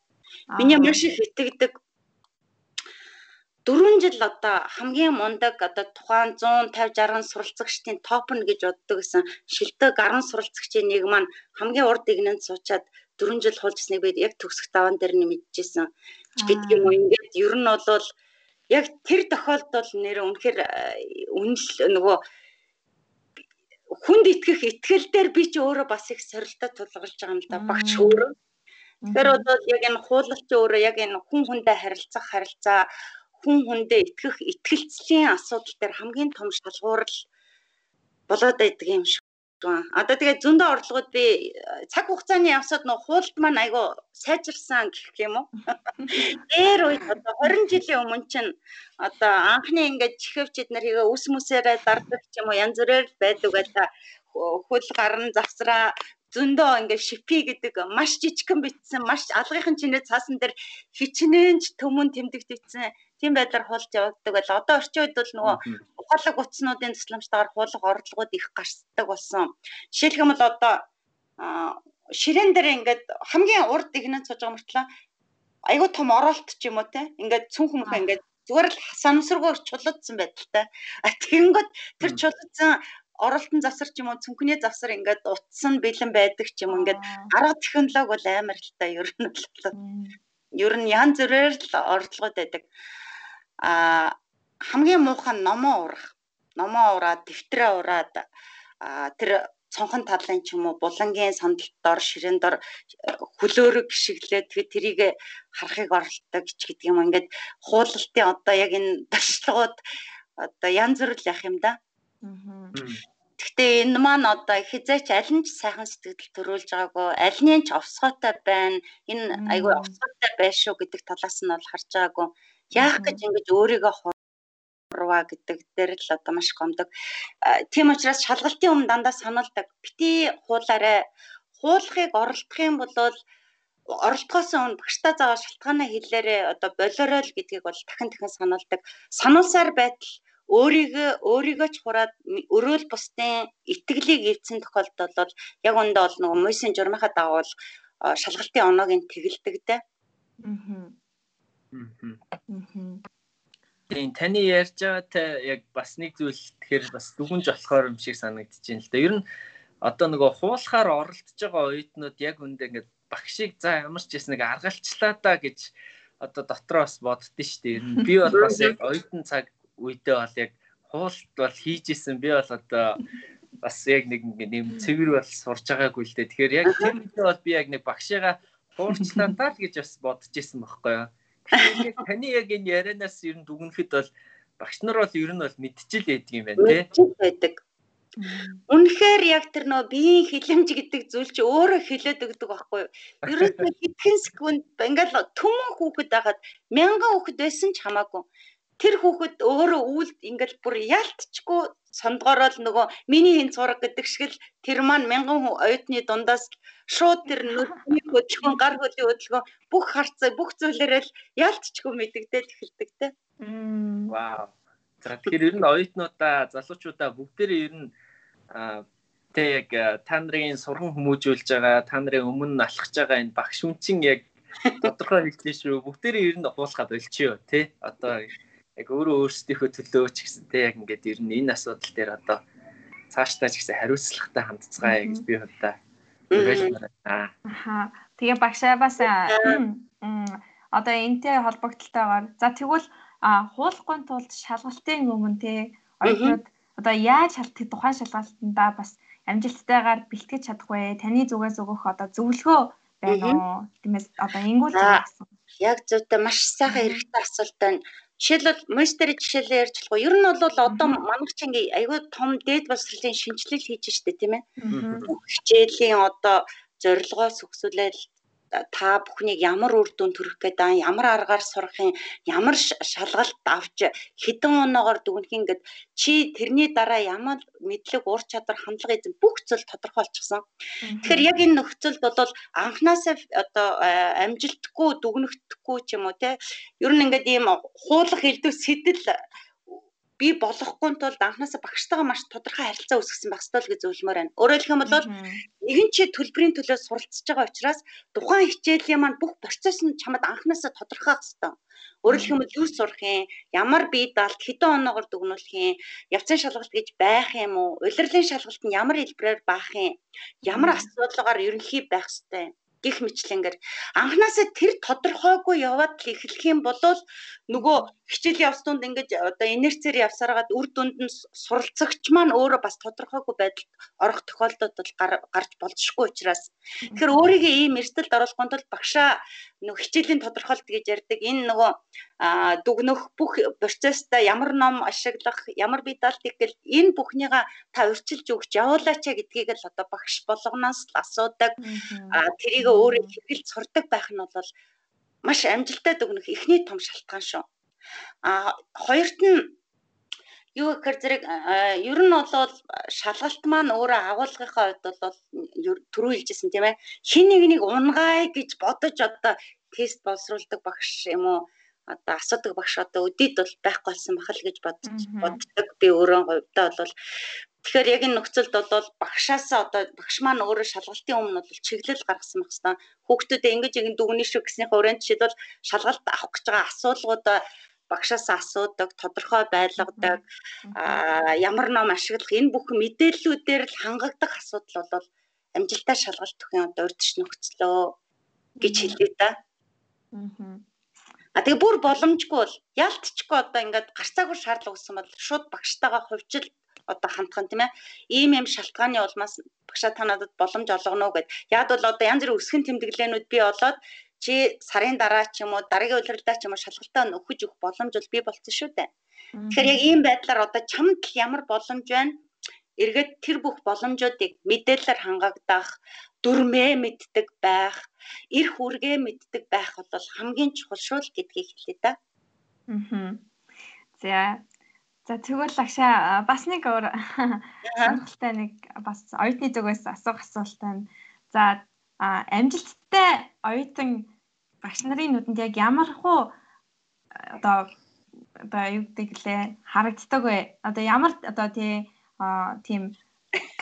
[0.57, 1.73] Миний маш их итгэдэг
[3.65, 9.21] 4 жил одоо хамгийн мундаг одоо тухайн 150 60 суралцагчдын топ нь гэж боддог гэсэн
[9.53, 12.83] шилдэг 10 суралцагчийн нэг маань хамгийн урд игнэнд суучаад
[13.21, 15.87] 4 жил хулжсныг бид яг төгсөх даван дээр нь мэдчихсэн.
[16.49, 16.97] Гэдэг юм уу?
[16.97, 18.07] Ингээд ер нь бол
[18.77, 20.57] яг тэр тохиолдол нэр үнэхээр
[21.37, 22.17] үнэл нөгөө
[23.91, 27.59] хүнд итгэх итгэл дээр би ч өөрөө бас их сорилтоо тулгарч байгаа юм да.
[27.59, 28.31] Багч өөрөө.
[29.03, 32.81] Тэгэхээр бол яг энэ хуулалт өөрөө яг энэ хүн хүндээ харилцах харилцаа
[33.43, 37.17] хүн хүндээ итгэх итгэлцлийн асуудал дээр хамгийн том шалгуурал
[38.29, 39.25] болоод байдаг юм шиг
[39.69, 39.85] байна.
[39.99, 41.53] Одоо тэгээ зөндөө орлогод би
[41.93, 43.83] цаг хугацааны явсад нөх хуулт маань айгу
[44.23, 45.45] сайжирсан гэх юм уу.
[46.51, 48.51] Дээр үед одоо 20 жилийн өмнө чинь
[48.97, 53.49] одоо анхны ингээд чихвч эднэр хийгээ үс мүсээрээ дардах ч юм уу янз бүрээр байдаг
[53.53, 53.83] байта
[54.33, 55.93] хөл гарн завсраа
[56.35, 60.53] зөндөө ингээд шипи гэдэг маш жижигхэн битсэн маш алгынхан чинээ цаасан дээр
[60.97, 62.87] хичнээнч төмөн тэмдэгдсэн
[63.19, 64.51] тийм байдлаар хуулж явагддаг байл.
[64.57, 65.55] Одоо орчин үед бол нөгөө
[66.11, 69.55] ухаалаг утаснуудын тусламжтайгаар хуулах орлогууд их гарцдаг болсон.
[69.91, 70.73] Жишээлх юм бол одоо
[72.11, 74.83] ширээн дээр ингээд хамгийн урд игнэнд сууж байгаа мөртлөө
[75.71, 80.15] айгүй том оролт ч юм уу те ингээд цүн хүмүүх ингээд зүгээр л санамсаргүй чулуудсан
[80.19, 80.65] байдалтай.
[81.05, 81.69] А тэгэнгүүт
[82.01, 82.71] тэр чулуудсан
[83.15, 86.99] оролтон завсар ч юм уу цүнхний завсар ингээд утсан бэлэн байдаг ч юм ингээд
[87.37, 89.75] арга технологи бол амар л та ер нь бол
[90.65, 92.63] ер нь янз бүрээр л орлогод байдаг.
[93.61, 94.17] А
[94.69, 96.05] хамгийн муухай номоо урах.
[96.59, 98.13] Номоо ураад дэвтрээ ураад
[99.17, 99.31] тэр
[99.73, 102.55] цонхон талын ч юм уу булангийн сандалт дор ширээн дор
[103.39, 104.99] хөлөөрөг гიშгэлээ тэгээд тэрийг
[105.57, 106.99] харахыг оролдог ч гэдэг юм.
[107.05, 107.27] Ингээд
[107.67, 109.75] хуулалтын одоо яг энэ туршлагууд
[110.45, 111.71] одоо янз бүр л явах юм да.
[113.39, 117.07] Гэхдээ энэ маань одоо хизээч аль нь ч сайхан сэтгэл төрүүлж байгаагүй.
[117.25, 118.77] Аль нь ч овсгойтой байна.
[119.11, 122.27] Энэ айгүй овсгойтой байш шүү гэдэг талаас нь бол харж байгаагүй.
[122.83, 124.10] Яах гэж ингэж өөрийгөө
[125.01, 126.87] хурваа гэдэг дээр л одоо маш гомдог.
[127.73, 129.65] Тийм учраас шалгалтын өмнө дандаа сануулдаг.
[129.81, 131.09] Бити хуулаарэ
[131.59, 132.93] хуулахыг оролдох юм бол
[134.05, 138.79] оролдохоос өмнө багштай заавал шалтгаанаа хэлээрээ одоо болоорой л гэдгийг бол дахин дахин сануулдаг.
[139.19, 140.13] Сануулсаар байтал
[140.57, 142.13] өөрийгөө өөрийгөө ч хураад
[142.55, 145.33] өрөөл бусдын итгэлийг эвдсэн тохиолдолд бол
[145.67, 147.43] яг үндэ бол нөгөө мөсөн журмынхаа дагуу
[148.21, 149.79] шалгалтын оноог нь тэгэлдэг дээ.
[150.45, 150.87] Аа.
[153.91, 158.63] Тийм таны ярьж байгаатай яг бас нэг зүйл тэгэхээр бас дүгнж болохоор юм шиг санагдаж
[158.63, 158.97] байна л да.
[159.03, 159.27] Ер нь
[159.83, 164.47] одоо нөгөө хуулахаар оролдож байгаа оюутнууд яг үндэ ингээд багшийг за ямар ч гэсэн нэг
[164.47, 165.75] аргалчлаа да гэж
[166.23, 167.75] одоо дотроо бас боддөө шүү дээ.
[167.75, 170.51] Ер нь би бол бас яг оюутан цаг үедээ бол яг
[170.87, 172.15] хуулт бол хийж исэн.
[172.23, 172.87] Би бол одоо
[173.59, 176.31] бас яг нэг нэм цэвэр бол сурж байгаагүй л дээ.
[176.31, 178.39] Тэгэхээр яг тэр үедээ бол би яг нэг багшигаа
[178.79, 181.07] хуурчлаа даа л гэж бас бодож исэн байхгүй юу.
[181.51, 184.09] Таны яг энэ ярианаас ер нь дүгнэхэд бол
[184.59, 187.05] багш нар бол ер нь бол мэдчил байдаг юм байна тий.
[187.19, 187.53] байдаг.
[188.67, 192.91] Үнэхээр яг тэр нөө биеийн хилэмж гэдэг зүйл чи өөрөө хилээд өгдөг байхгүй юу?
[193.23, 196.39] Ерөөсөө хэдхэн секунд ингээл төмөн хүүхэд байхад
[196.75, 198.23] мянган хүүхэд байсан ч хамаагүй
[198.81, 204.41] тэр хүүхэд өөрөө үүлд ингээл бүр ялтчгүй сондгорол нөгөө миний хин зураг гэдэг шиг л
[204.65, 206.47] тэр маань мянган оюутны дундаас
[206.95, 211.15] шууд тэр нүдний хөдөлгөөн гар хөлийн хөдөлгөөн бүх харцаа бүх зүйлээрээ л
[211.47, 213.07] ялтчгүй мэддэгдээд эхэлдэг те.
[214.13, 214.49] Вау.
[215.03, 217.87] За тэгэхээр ер нь оюутнуудаа залуучуудаа бүгдээрээ ер нь
[219.35, 219.69] тэ яг
[220.07, 224.21] та нарын сурган хүмүүжүүлж байгаа та нарын өмнө алхаж байгаа энэ багш үнчин яг
[224.83, 228.27] тодорхой хэлсэн шүү бүгдээрээ ер нь хуулахад болчихё тий одоо
[228.81, 232.37] яг өөрөө өөрсдийнхөө төлөө ч гэсэн те яг ингээд ер нь энэ асуудал дээр одоо
[233.13, 235.75] цаашдаа ч гэсэн хариуцлагатай хандцгаая гэж би хувьдаа
[236.31, 237.91] Аа.
[238.17, 238.95] Тэгээ багшаа бас
[240.71, 242.87] одоо энтэй холбогдлолтойгоор за тэгвэл
[243.53, 245.53] хуулахгүй тулд шалгалтын өмнө те
[245.99, 246.43] оюутнууд
[246.79, 248.89] одоо яаж шалтгаан тухайн шалгалтандаа бас
[249.27, 250.95] амжилттайгаар бэлтгэж чадах вэ?
[251.03, 252.61] Таны зүгээс өгөх одоо зөвлөгөө
[253.03, 253.57] байна уу?
[253.83, 255.27] Тиймээс одоо ингүүл гэсэн
[255.59, 257.83] Яг зүйтэй маш сайхан хэрэгтэй асуулт байна.
[258.21, 259.99] Жишээлбэл монстер жишээлээ ярьж болохгүй.
[260.05, 260.87] Ер нь бол одоо
[261.41, 264.43] ингээ айгүй том дээд боловсролын шинжилэл хийж штэ тийм ээ.
[265.33, 266.37] Хичээлийн одоо
[266.81, 267.97] зорилгоос өксүүлэл
[268.75, 271.95] та бүхнийг ямар үр дүн төрөх гэдэг ямар аргаар сурахын
[272.27, 273.79] ямар шалгалт авч
[274.23, 275.61] хэдэн оноогоор дүгнэх ингээд
[275.95, 280.41] чи тэрний дараа ямар мэдлэг ур чадвар хандлага эзэн бүх зүйл тодорхойлчихсон.
[281.03, 283.67] Тэгэхээр яг энэ нөхцөлд бол анханасаа одоо
[284.23, 286.35] амжилтгүй дүгнэхдэггүй ч юм уу те
[286.83, 287.45] ер нь ингээд ийм
[287.87, 289.03] хуулах хэлдв сэтэл
[290.21, 294.35] би болохгүй тулд анханасаа багштайгаа маш тодорхой харилцаа үүсгэсэн байх ёстой л гэж зөвлөмөр байна.
[294.41, 295.07] Өөрөөр хэлэх юм бол
[295.65, 297.79] нэгэн чи төлбөрийн төлөө суралцж байгаа учраас
[298.13, 301.53] тухайн хичээлийн маань бүх процесс нь чамд анханасаа тодорхой байх ёстой.
[302.05, 303.25] Өөрөөр хэлэх юм бол юу сурах юм,
[303.61, 305.75] ямар бие даалт хэдэн оноогоор дүгнүүлэх юм,
[306.15, 309.93] явцын шалгалт гэж байх юм уу, улирлын шалгалт нь ямар хэлбэрээр баах юм,
[310.53, 312.45] ямар асуудалгаар ерөнхий байх ёстой?
[312.49, 313.55] юм гих мэтлэнгээр
[314.01, 316.77] анханасаа тэр тодорхойгүй яваад л эхлэх юм бол
[317.53, 317.77] нөгөө
[318.11, 321.15] хичээлийн явц тунд ингэж одоо инерцээр явсараад үр дүнд нь
[321.45, 323.69] суралцагч маань өөрөө бас тодорхойгүй байдалд
[324.03, 324.91] орох тохиолдолд бол
[325.35, 326.43] гарч болзошгүй учраас.
[326.91, 329.09] Тэгэхээр өөрийгөө ийм эрсдэлд оруулахын тулд багшаа
[329.61, 331.19] нөгөө хичээлийн тодорхойлт гэж ярьдаг.
[331.21, 331.71] Энэ нөгөө
[332.65, 338.51] дүгнөх бүх процессда ямар ном ашиглах ямар бие даалтыг гэл энэ бүхнийга та урьчилж өгч
[338.57, 341.53] явуулаач гэдгийг л одоо багш болгоноос л асуудаг.
[342.41, 344.49] Тэрийг өөрөө хэрэгэлж сурдаг байх нь бол
[345.21, 347.45] маш амжилттай дүгнэх эхний том шалтгаан шүү.
[348.25, 349.60] А хоёрт нь
[350.59, 351.23] юу гэхээр зэрэг
[351.91, 352.53] ер нь бол
[352.99, 355.17] шалгалт маань өөрөө агуулгынхаа хувьд бол
[355.93, 356.79] түрүү хэлжсэн тийм ээ.
[357.07, 359.33] Хин нэг нэг унгай гэж бодож одоо
[359.71, 361.39] тест боловсруулдаг багш юм уу?
[361.87, 365.67] Одоо асуудаг багш одоо өдийд бол байхгүй болсон бахал гэж бодож боддог.
[365.79, 366.93] Би өөрөө хувьдаа бол
[367.61, 372.41] Тэгэхээр яг энэ нөхцөлд бол багшаасаа одоо багш маань өөрөө шалгалтын өмнө бол чиглэл гаргасан
[372.41, 372.81] байх хэвээр.
[373.05, 377.37] Хүүхдүүдэд ингэж ингэ дүгнэх шүү гэснийхээ өрөөнд жишээлбэл шалгалт авах гэж байгаа асуулгуудаа
[377.91, 380.19] багшаас асуудаг, тодорхой байлгадаг,
[381.49, 385.07] ямар ном ашиглах энэ бүх мэдээллүүдээр л хангагдах асуудал бол
[385.57, 387.77] амжилттай шалгалт өгөх одоо урдч нөхцлөө
[388.63, 389.29] гэж хэлээ да.
[390.15, 390.59] Аа.
[391.35, 396.47] А тэгээ бүр боломжгүй бол ялтчгүй одоо ингээд гарцаагүй шаардлага үүссэн бол шууд багштайгаа хувьчил
[396.91, 397.71] одоо хандхан тийм ээ
[398.19, 401.27] ийм юм шалтгааны улмаас багшаа та надад боломж олгоно гэд
[401.57, 403.77] яг бол одоо янз бүрийн өсгөн тэмдэглээнүүд бий болоод
[404.23, 404.33] чи
[404.69, 408.13] сарын дараа ч юм уу дараагийн удирдлагаа ч юм уу шалгалтаа нөхөж өгөх боломж бол
[408.13, 408.89] бий болсон шүү дээ.
[409.49, 412.13] Тэгэхээр яг ийм байдлаар одоо чамд ямар боломж байна?
[412.81, 415.69] эргээд тэр бүх боломжуудыг мэдээлэлээр хангаагдах,
[416.23, 417.77] дүрмээ мэддэг байх,
[418.31, 421.91] эр хүргээ мэддэг байх бол хамгийн чухал шүү л гэдгийг хэлээ да.
[422.71, 423.11] Аа.
[424.01, 424.41] За
[425.09, 426.93] За тэгвэл агшаа бас нэг өөр
[427.73, 428.53] сонирхолтой нэг
[428.85, 430.85] бас оюутны зүгээс асуух асуулт байна.
[431.33, 431.65] За
[431.99, 433.89] амжилттай оюутан
[434.61, 436.31] багш нарын нүдэнд яг ямар хуу
[437.35, 437.69] одоо
[438.43, 440.37] одоо юу гэдэг лээ харагддаг вэ?
[440.67, 441.89] Одоо ямар одоо тий
[442.65, 442.93] тийм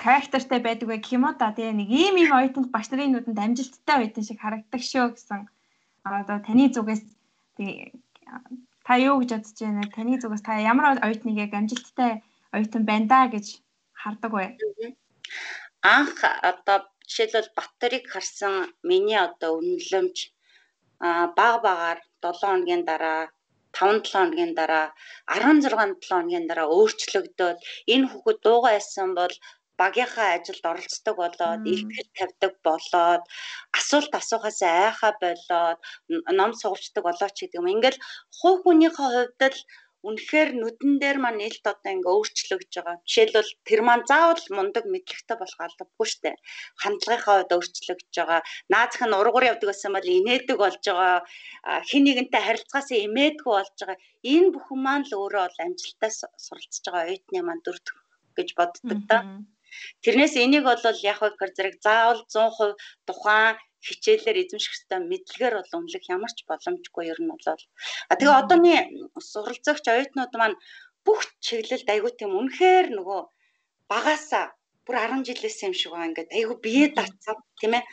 [0.01, 4.23] characterтэй байдаг вэ уу да тий нэг ийм ийм оюутанд багш нарын нүдэнд амжилттай оюутан
[4.27, 5.41] шиг харагддаг шүү гэсэн
[6.03, 7.03] одоо таны зүгээс
[7.57, 7.93] тий
[8.85, 9.83] та юу гэж бодож байна?
[9.95, 12.23] Таны зүгээс та ямар оюутныг яг амжилттай
[12.55, 13.61] оюутан байна да гэж
[13.93, 14.45] хардаг вэ?
[15.81, 16.19] Анх
[16.51, 16.77] одоо
[17.09, 18.55] жишээлбэл Батэрийг харсан
[18.89, 20.17] миний одоо үнэлэмж
[21.07, 23.21] а баг багаар 7 хоногийн дараа
[23.73, 24.87] 5 7 хоногийн дараа
[25.27, 27.57] 16 7 хоногийн дараа өөрчлөгдөд
[27.93, 29.33] энэ хүүхэд дуугаа байсан бол
[29.79, 33.23] багийнхаа ажилд оролцдог болоод илтгэл тавьдаг болоод
[33.79, 35.79] асуулт асуухаас айхаа болоод
[36.39, 37.67] ном сурвчдаг болоо ч гэдэг юм.
[37.73, 38.03] Ингээл
[38.39, 39.59] хувь хүнийхээ хувьд л
[40.07, 42.97] үнэхээр нүдэн дээр маань нээлт одоо ингээ өөрчлөгдөж байгаа.
[43.03, 46.31] Жишээлбэл тэр маань заавал мундаг мэдлэгтэй болох албагүй штэ.
[46.81, 48.41] Хандлагынхаа хувьд өөрчлөгдөж байгаа.
[48.71, 51.19] Наазах нь ургуур явдаг гэсэн бол инээдэг болж байгаа.
[51.89, 53.99] Хин нэгэнтэй харилцаасаа имээдгүй болж байгаа.
[54.23, 57.77] Энэ бүхэн маань л өөрөө бол амжилттай суралцж байгаа оюутны маань дүр
[58.39, 59.17] гэж боддог та.
[60.03, 60.81] Тэрнээс энийг бол
[61.11, 62.73] яг гэхээр зэрэг заавал 100%
[63.07, 63.55] тухайн
[63.87, 67.63] хичээлээр эзэмших хэвээр мэдлэгээр бол үнэлэх ямар ч боломжгүй ер нь бол.
[68.11, 68.79] А тэгээ одооний
[69.15, 70.57] суралцагч оюутнууд маань
[71.05, 73.21] бүх чиглэлд айгүй тийм үнэхээр нөгөө
[73.91, 74.45] багаасаа
[74.85, 77.83] бүр 10 жилээс юм шиг байгаа ингээд айгүй бие датсан тийм ээ.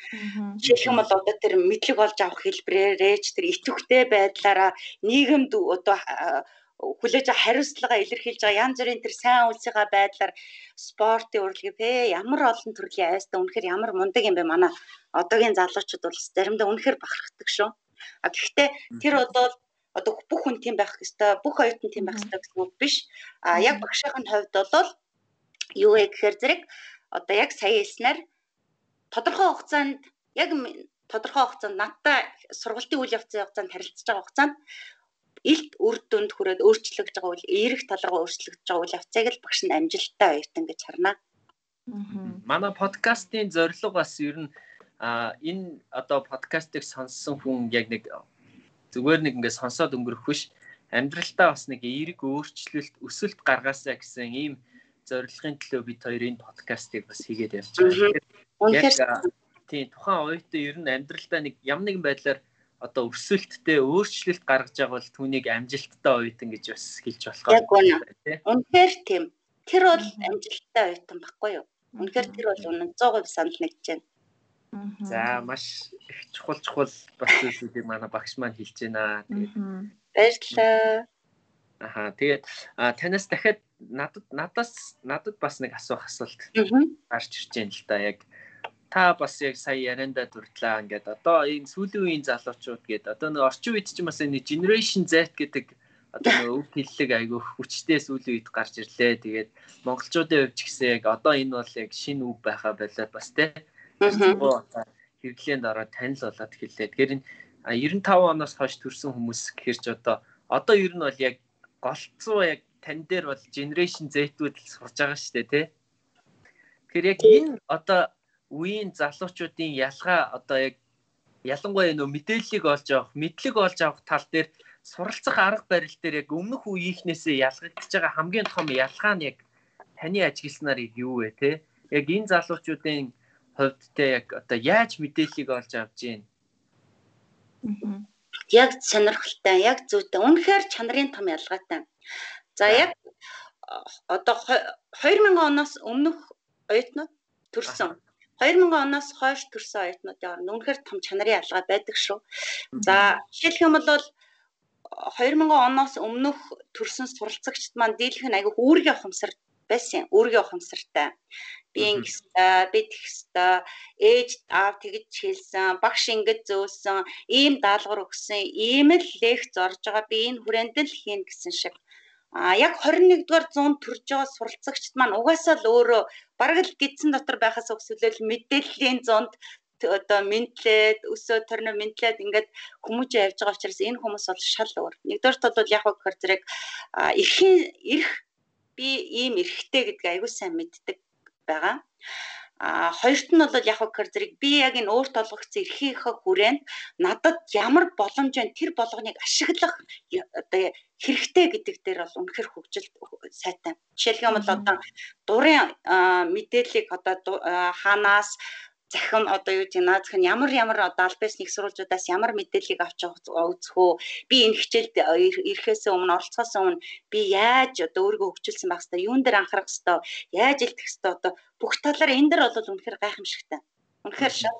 [0.64, 4.70] Жишээлх юм бол одоо тэр мэдлэг олж авах хэлбрээрээ ч тэр итвэхтэй байдлаараа
[5.04, 5.98] нийгэмд одоо
[6.78, 10.32] хүлээж хариуцлага илэрхийлж байгаа янз бүрийн тэр сайн үйлсийнхаа байдлаар
[10.86, 11.88] спортын урлагийг те
[12.20, 14.70] ямар олон төрлийн айстай үнэхээр ямар мундаг юм бэ манай
[15.20, 17.68] одоогийн залуучууд бол заримдаа үнэхээр бахархдаг шүү.
[18.24, 18.68] А гэхдээ
[19.00, 19.54] тэр бол
[19.98, 22.94] одоо бүх хүн тийм байх ёстой, бүх оюутан тийм байх ёстой гэсэн үг биш.
[23.40, 24.90] А яг багшийн хувьд бол
[25.74, 26.60] юу вэ гэхээр зэрэг
[27.16, 28.18] одоо яг сая хэлснээр
[29.14, 30.00] тодорхой хугацаанд
[30.42, 30.50] яг
[31.08, 32.18] тодорхой хугацаанд надтай
[32.60, 34.54] сургалтын үйл явцын хугацаанд харилцаж байгаа хугацаанд
[35.42, 39.44] илт үр дүнд хүрээд өөрчлөгдөж байгаа үйл эерэг тал руу өөрчлөгдөж байгаа үйл явцыг л
[39.44, 41.12] багш нь амжилттай оюутан гэж харна.
[42.50, 44.50] Манай подкастын зорилго бас ер нь
[45.00, 48.08] энэ одоо подкастыг сонссон хүн яг нэг
[48.92, 50.48] зүгээр нэг ингээд сонсоод өнгөрөх биш
[50.90, 54.54] амьдралдаа бас нэг эерэг өөрчлөлт өсөлт гаргаасаа гэсэн ийм
[55.04, 58.16] зорилгын төлөө бид хоёр энэ подкастыг бас хийгээд явж байгаа.
[58.72, 58.94] Яг
[59.68, 62.38] тийм тухайн оюутан ер нь амьдралдаа нэг ямар нэгэн байдлаар
[62.80, 67.48] одоо өсөлттэй өөрчлөлт гаргаж байгаа бол түүнийг амжилттай оюутан гэж бас хэлж болох.
[67.52, 67.96] Яг үнэ.
[68.44, 69.24] Үнэхээр тийм.
[69.64, 71.66] Тэр бол амжилттай оюутан баггүй юу?
[71.96, 74.04] Үнэхээр тэр бол үнэн 100% санал нэгж байна.
[75.00, 79.24] За маш их чухал чухал бас зүйлсүүдийг манай багш маань хэлж байна.
[79.24, 79.54] Тэгээд
[80.12, 81.06] баярлалаа.
[81.80, 82.44] Аха тэгээд
[83.00, 88.18] танаас дахиад надад надаас надад бас нэг асуух асуулт гарч ирж байна л да яг
[88.90, 93.42] та бас яг сая ярианда дурдлаа ингээд одоо энэ сүүлийн үеийн залуучууд гээд одоо нэг
[93.42, 95.74] орчин үед ч бас энэ generation Z гэдэг
[96.16, 99.20] одоо нэг өв хэллэг айгүй хүчтэй сүүлийн үед гарч ирлээ.
[99.20, 99.50] Тэгээд
[99.84, 103.52] монголчуудын хувьд ч гэсэн яг одоо энэ бол яг шинэ үв байхаа болоод бас те
[104.00, 106.88] хэрэглээнд ороод танил болоод хэллээ.
[106.88, 107.24] Тэгэхээр энэ
[107.66, 111.36] 95 оноос хойш төрсэн хүмүүс гэхэр ч одоо одоо ер нь бол яг
[111.82, 115.64] голцоо яг тань дээр бол generation Z-үүд л сурж байгаа шүү дээ тий.
[116.86, 118.00] Тэгэхээр яг энэ одоо
[118.58, 120.76] үеийн залуучуудын ялгаа одоо яг
[121.54, 124.48] ялангуяа нөө мэдээллийг олж авах, мэдлэг олж авах тал дээр
[124.82, 129.38] суралцах арга барил дээр яг өмнөх үеийнхнээсээ ялгагдж байгаа хамгийн том ялгаа нь яг
[129.98, 131.50] таны ажигласнаар юу вэ те?
[131.90, 133.12] Яг энэ залуучуудын
[133.56, 136.22] хувьд те яг одоо яаж мэдээллийг олж авж гин?
[138.52, 140.20] Яг сонирхолтой, яг зүйтэй.
[140.22, 141.80] Үнэхээр чанарын том ялгаатай.
[142.54, 142.92] За яг
[144.06, 144.36] одоо
[145.02, 146.18] 2000 оноос өмнөх
[146.70, 147.12] оюутнууд
[147.50, 147.98] төрсөн.
[148.40, 152.18] 2000 оноос хойш төрсэн оюутнуудын оронд үнэхээр том чанарын ялгаа байдаг шүү.
[152.86, 152.96] За
[153.32, 154.02] жишээлх юм бол
[155.18, 156.38] 2000 оноос өмнөх
[156.76, 159.32] төрсэн суралцагчд маань дийлэх нь айгүй үүргийн ухамсар
[159.70, 160.06] байсан.
[160.14, 161.08] Үүргийн ухамсартай.
[161.74, 163.54] Би ингэстэй, би тэгстэй,
[164.10, 170.04] ээж аав тэгж хэлсэн, багш ингэж зөөсөн, ийм даалгавар өгсөн, ийм л лекц орж байгаа.
[170.08, 171.74] Би энэ хүрээнд л хийн гэсэн шиг
[172.32, 176.02] А яг 21-р зуунд төрж байгаа суралцагчд маань угаасаа л өөрөө
[176.40, 179.32] бараг л гидсэн дотор байхаас өксөлөл мэдээллийн зуунд
[179.84, 182.48] одоо ментлээд өсөө төрнө ментлээд ингээд
[182.84, 184.94] хүмүүж явж байгаа учраас энэ хүмүүс бол шал өөр.
[185.08, 186.42] Нэгдүгээрт бол яг гэхээр зэрэг
[187.20, 187.56] эрхийн
[187.94, 188.12] эрх
[188.76, 188.90] би
[189.22, 190.96] ийм эрхтэй гэдгийг аягүй сайн мэддэг
[191.48, 191.76] байгаа.
[192.58, 196.60] А хоёрт нь бол яг гэхээр зэрэг би яг энэ өөрт олгогдсон эрхийнхээ хүрээнд
[197.04, 199.76] надад ямар боломж байна тэр болгоныг ашиглах
[200.40, 200.72] одоо
[201.04, 202.88] хэрэгтэй гэдэг дээр бол үнэхэр хөгжил
[203.28, 203.76] сайтай.
[203.92, 204.76] Жишээлх юм бол одоо
[205.28, 205.68] дурын
[206.32, 207.36] мэдээллийг одоо
[207.82, 208.40] хаанаас
[208.92, 213.00] захин одоо юу гэдэг наадах нь ямар ямар одоо албаас нэг сурвалжуудаас ямар мэдээллийг авч
[213.06, 213.90] үзэх үү
[214.30, 214.94] би энэ хичээлд
[215.50, 220.06] ирэхээс өмнө оролцохоос өмнө би яаж одоо өөрийгөө хөгжүүлсэн байх хэвээр юун дээр анхаарах хэвээр
[220.46, 223.60] яаж илтгэх хэвээр одоо бүх талаар энэ дэр бол үнэхээр гайхамшигтай.
[224.06, 224.58] Үнэхээр шал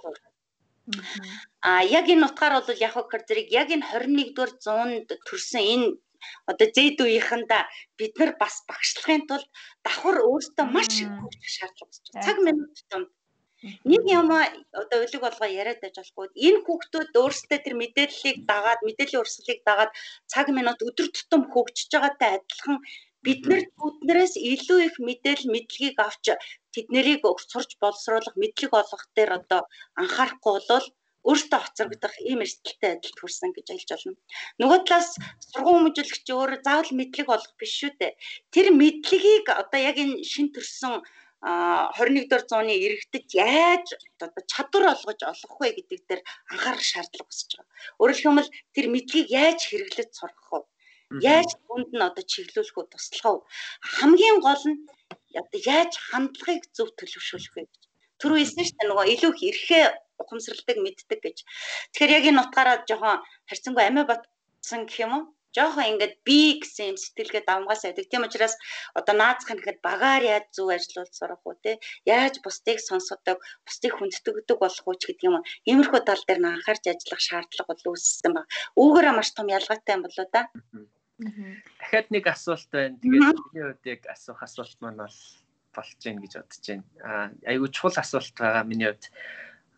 [1.63, 5.87] А яг энэ утгаар бол яг гэхээр зэрэг яг энэ 21-р зуунд төрсэн энэ
[6.51, 7.63] одоо зэд үеийнхэндээ
[7.99, 9.49] бид нар бас багшлахын тулд
[9.85, 12.25] давхар өөртөө маш их хөгжих шаардлага үүсэж байна.
[12.27, 13.09] Цаг минут тутамд
[13.91, 16.27] Нэг юм одоо өлег болгоо яриад байж болохгүй.
[16.47, 19.93] Энэ хүүхдүүд өөрсдөө тэр мэдээллийг дагаад, мэдээллийн урсгалыг дагаад
[20.33, 22.79] цаг минут өдөр тутам хөгжиж байгаатай адилхан
[23.27, 26.25] бид нар бүднээс илүү их мэдээлэл мэдлэгийг авч
[26.75, 29.61] тэднийг сурч боловсруулах, мэдлэг олгох дээр одоо
[30.01, 30.87] анхаарахгүй бол
[31.27, 34.21] өөртөө хоцрогдох ийм эрсдэлтэй адилд хүрсэн гэж ойлгож байна.
[34.63, 35.11] Нөгөө талаас
[35.51, 38.13] сургууль хүмүүжүүлэгч өөр заавал мэдлэг олох биш шүү дээ.
[38.55, 41.03] Тэр мэдлэгийг одоо яг энэ шин төрсэн
[41.45, 43.87] 21-р зууны иргэдэд яаж
[44.53, 47.75] чадвар олгож олох вэ гэдэг дээр анхаарах шаардлага үүсэж байгаа.
[48.01, 50.61] Өөрөөр хэлбэл тэр мэдлэгийг яаж хэрэглэж сургах вэ?
[51.23, 53.39] Яаж хүнд нь одоо чиглүүлэх үү, туслах уу?
[54.01, 54.81] Хамгийн гол нь
[55.39, 57.83] одоо яаж хандлагыг зөв төлөвшүүлэх вэ гэж.
[58.19, 59.85] Түрүү хэлсэн шүү дээ нөгөө илүү их эрхээ
[60.19, 61.39] ухамсарладаг мэддэг гэж.
[61.93, 65.25] Тэгэхээр яг энэ утгаараа жоохон харьцангуй амиа батсан гэх юм уу?
[65.57, 68.07] Жоохон ингээд би гэсэн юм сэтгэлгээ давмгаас байдаг.
[68.13, 68.55] Тийм учраас
[68.93, 73.93] одоо наацх нь гэхэд багаар яаж зөв ажиллуулж сурах уу те яаж бусдыг сонсодог, бусдыг
[73.97, 75.41] хүндэтгдэг болох уу ч гэдэг юм.
[75.65, 78.47] Иймэрхүү тал дээр нь анхаарч ажиллах шаардлага бол үүссэн баг.
[78.77, 80.43] Үүгээрээ маш том ялгаатай юм болоо да.
[81.81, 83.01] Дахиад нэг асуулт байна.
[83.01, 85.19] Тэгээд миний хувьд яг асуух асуулт маань бол
[85.73, 86.85] болж гин гэж бодож байна.
[87.01, 89.09] Аа айгүй чухал асуулт байгаа миний хувьд.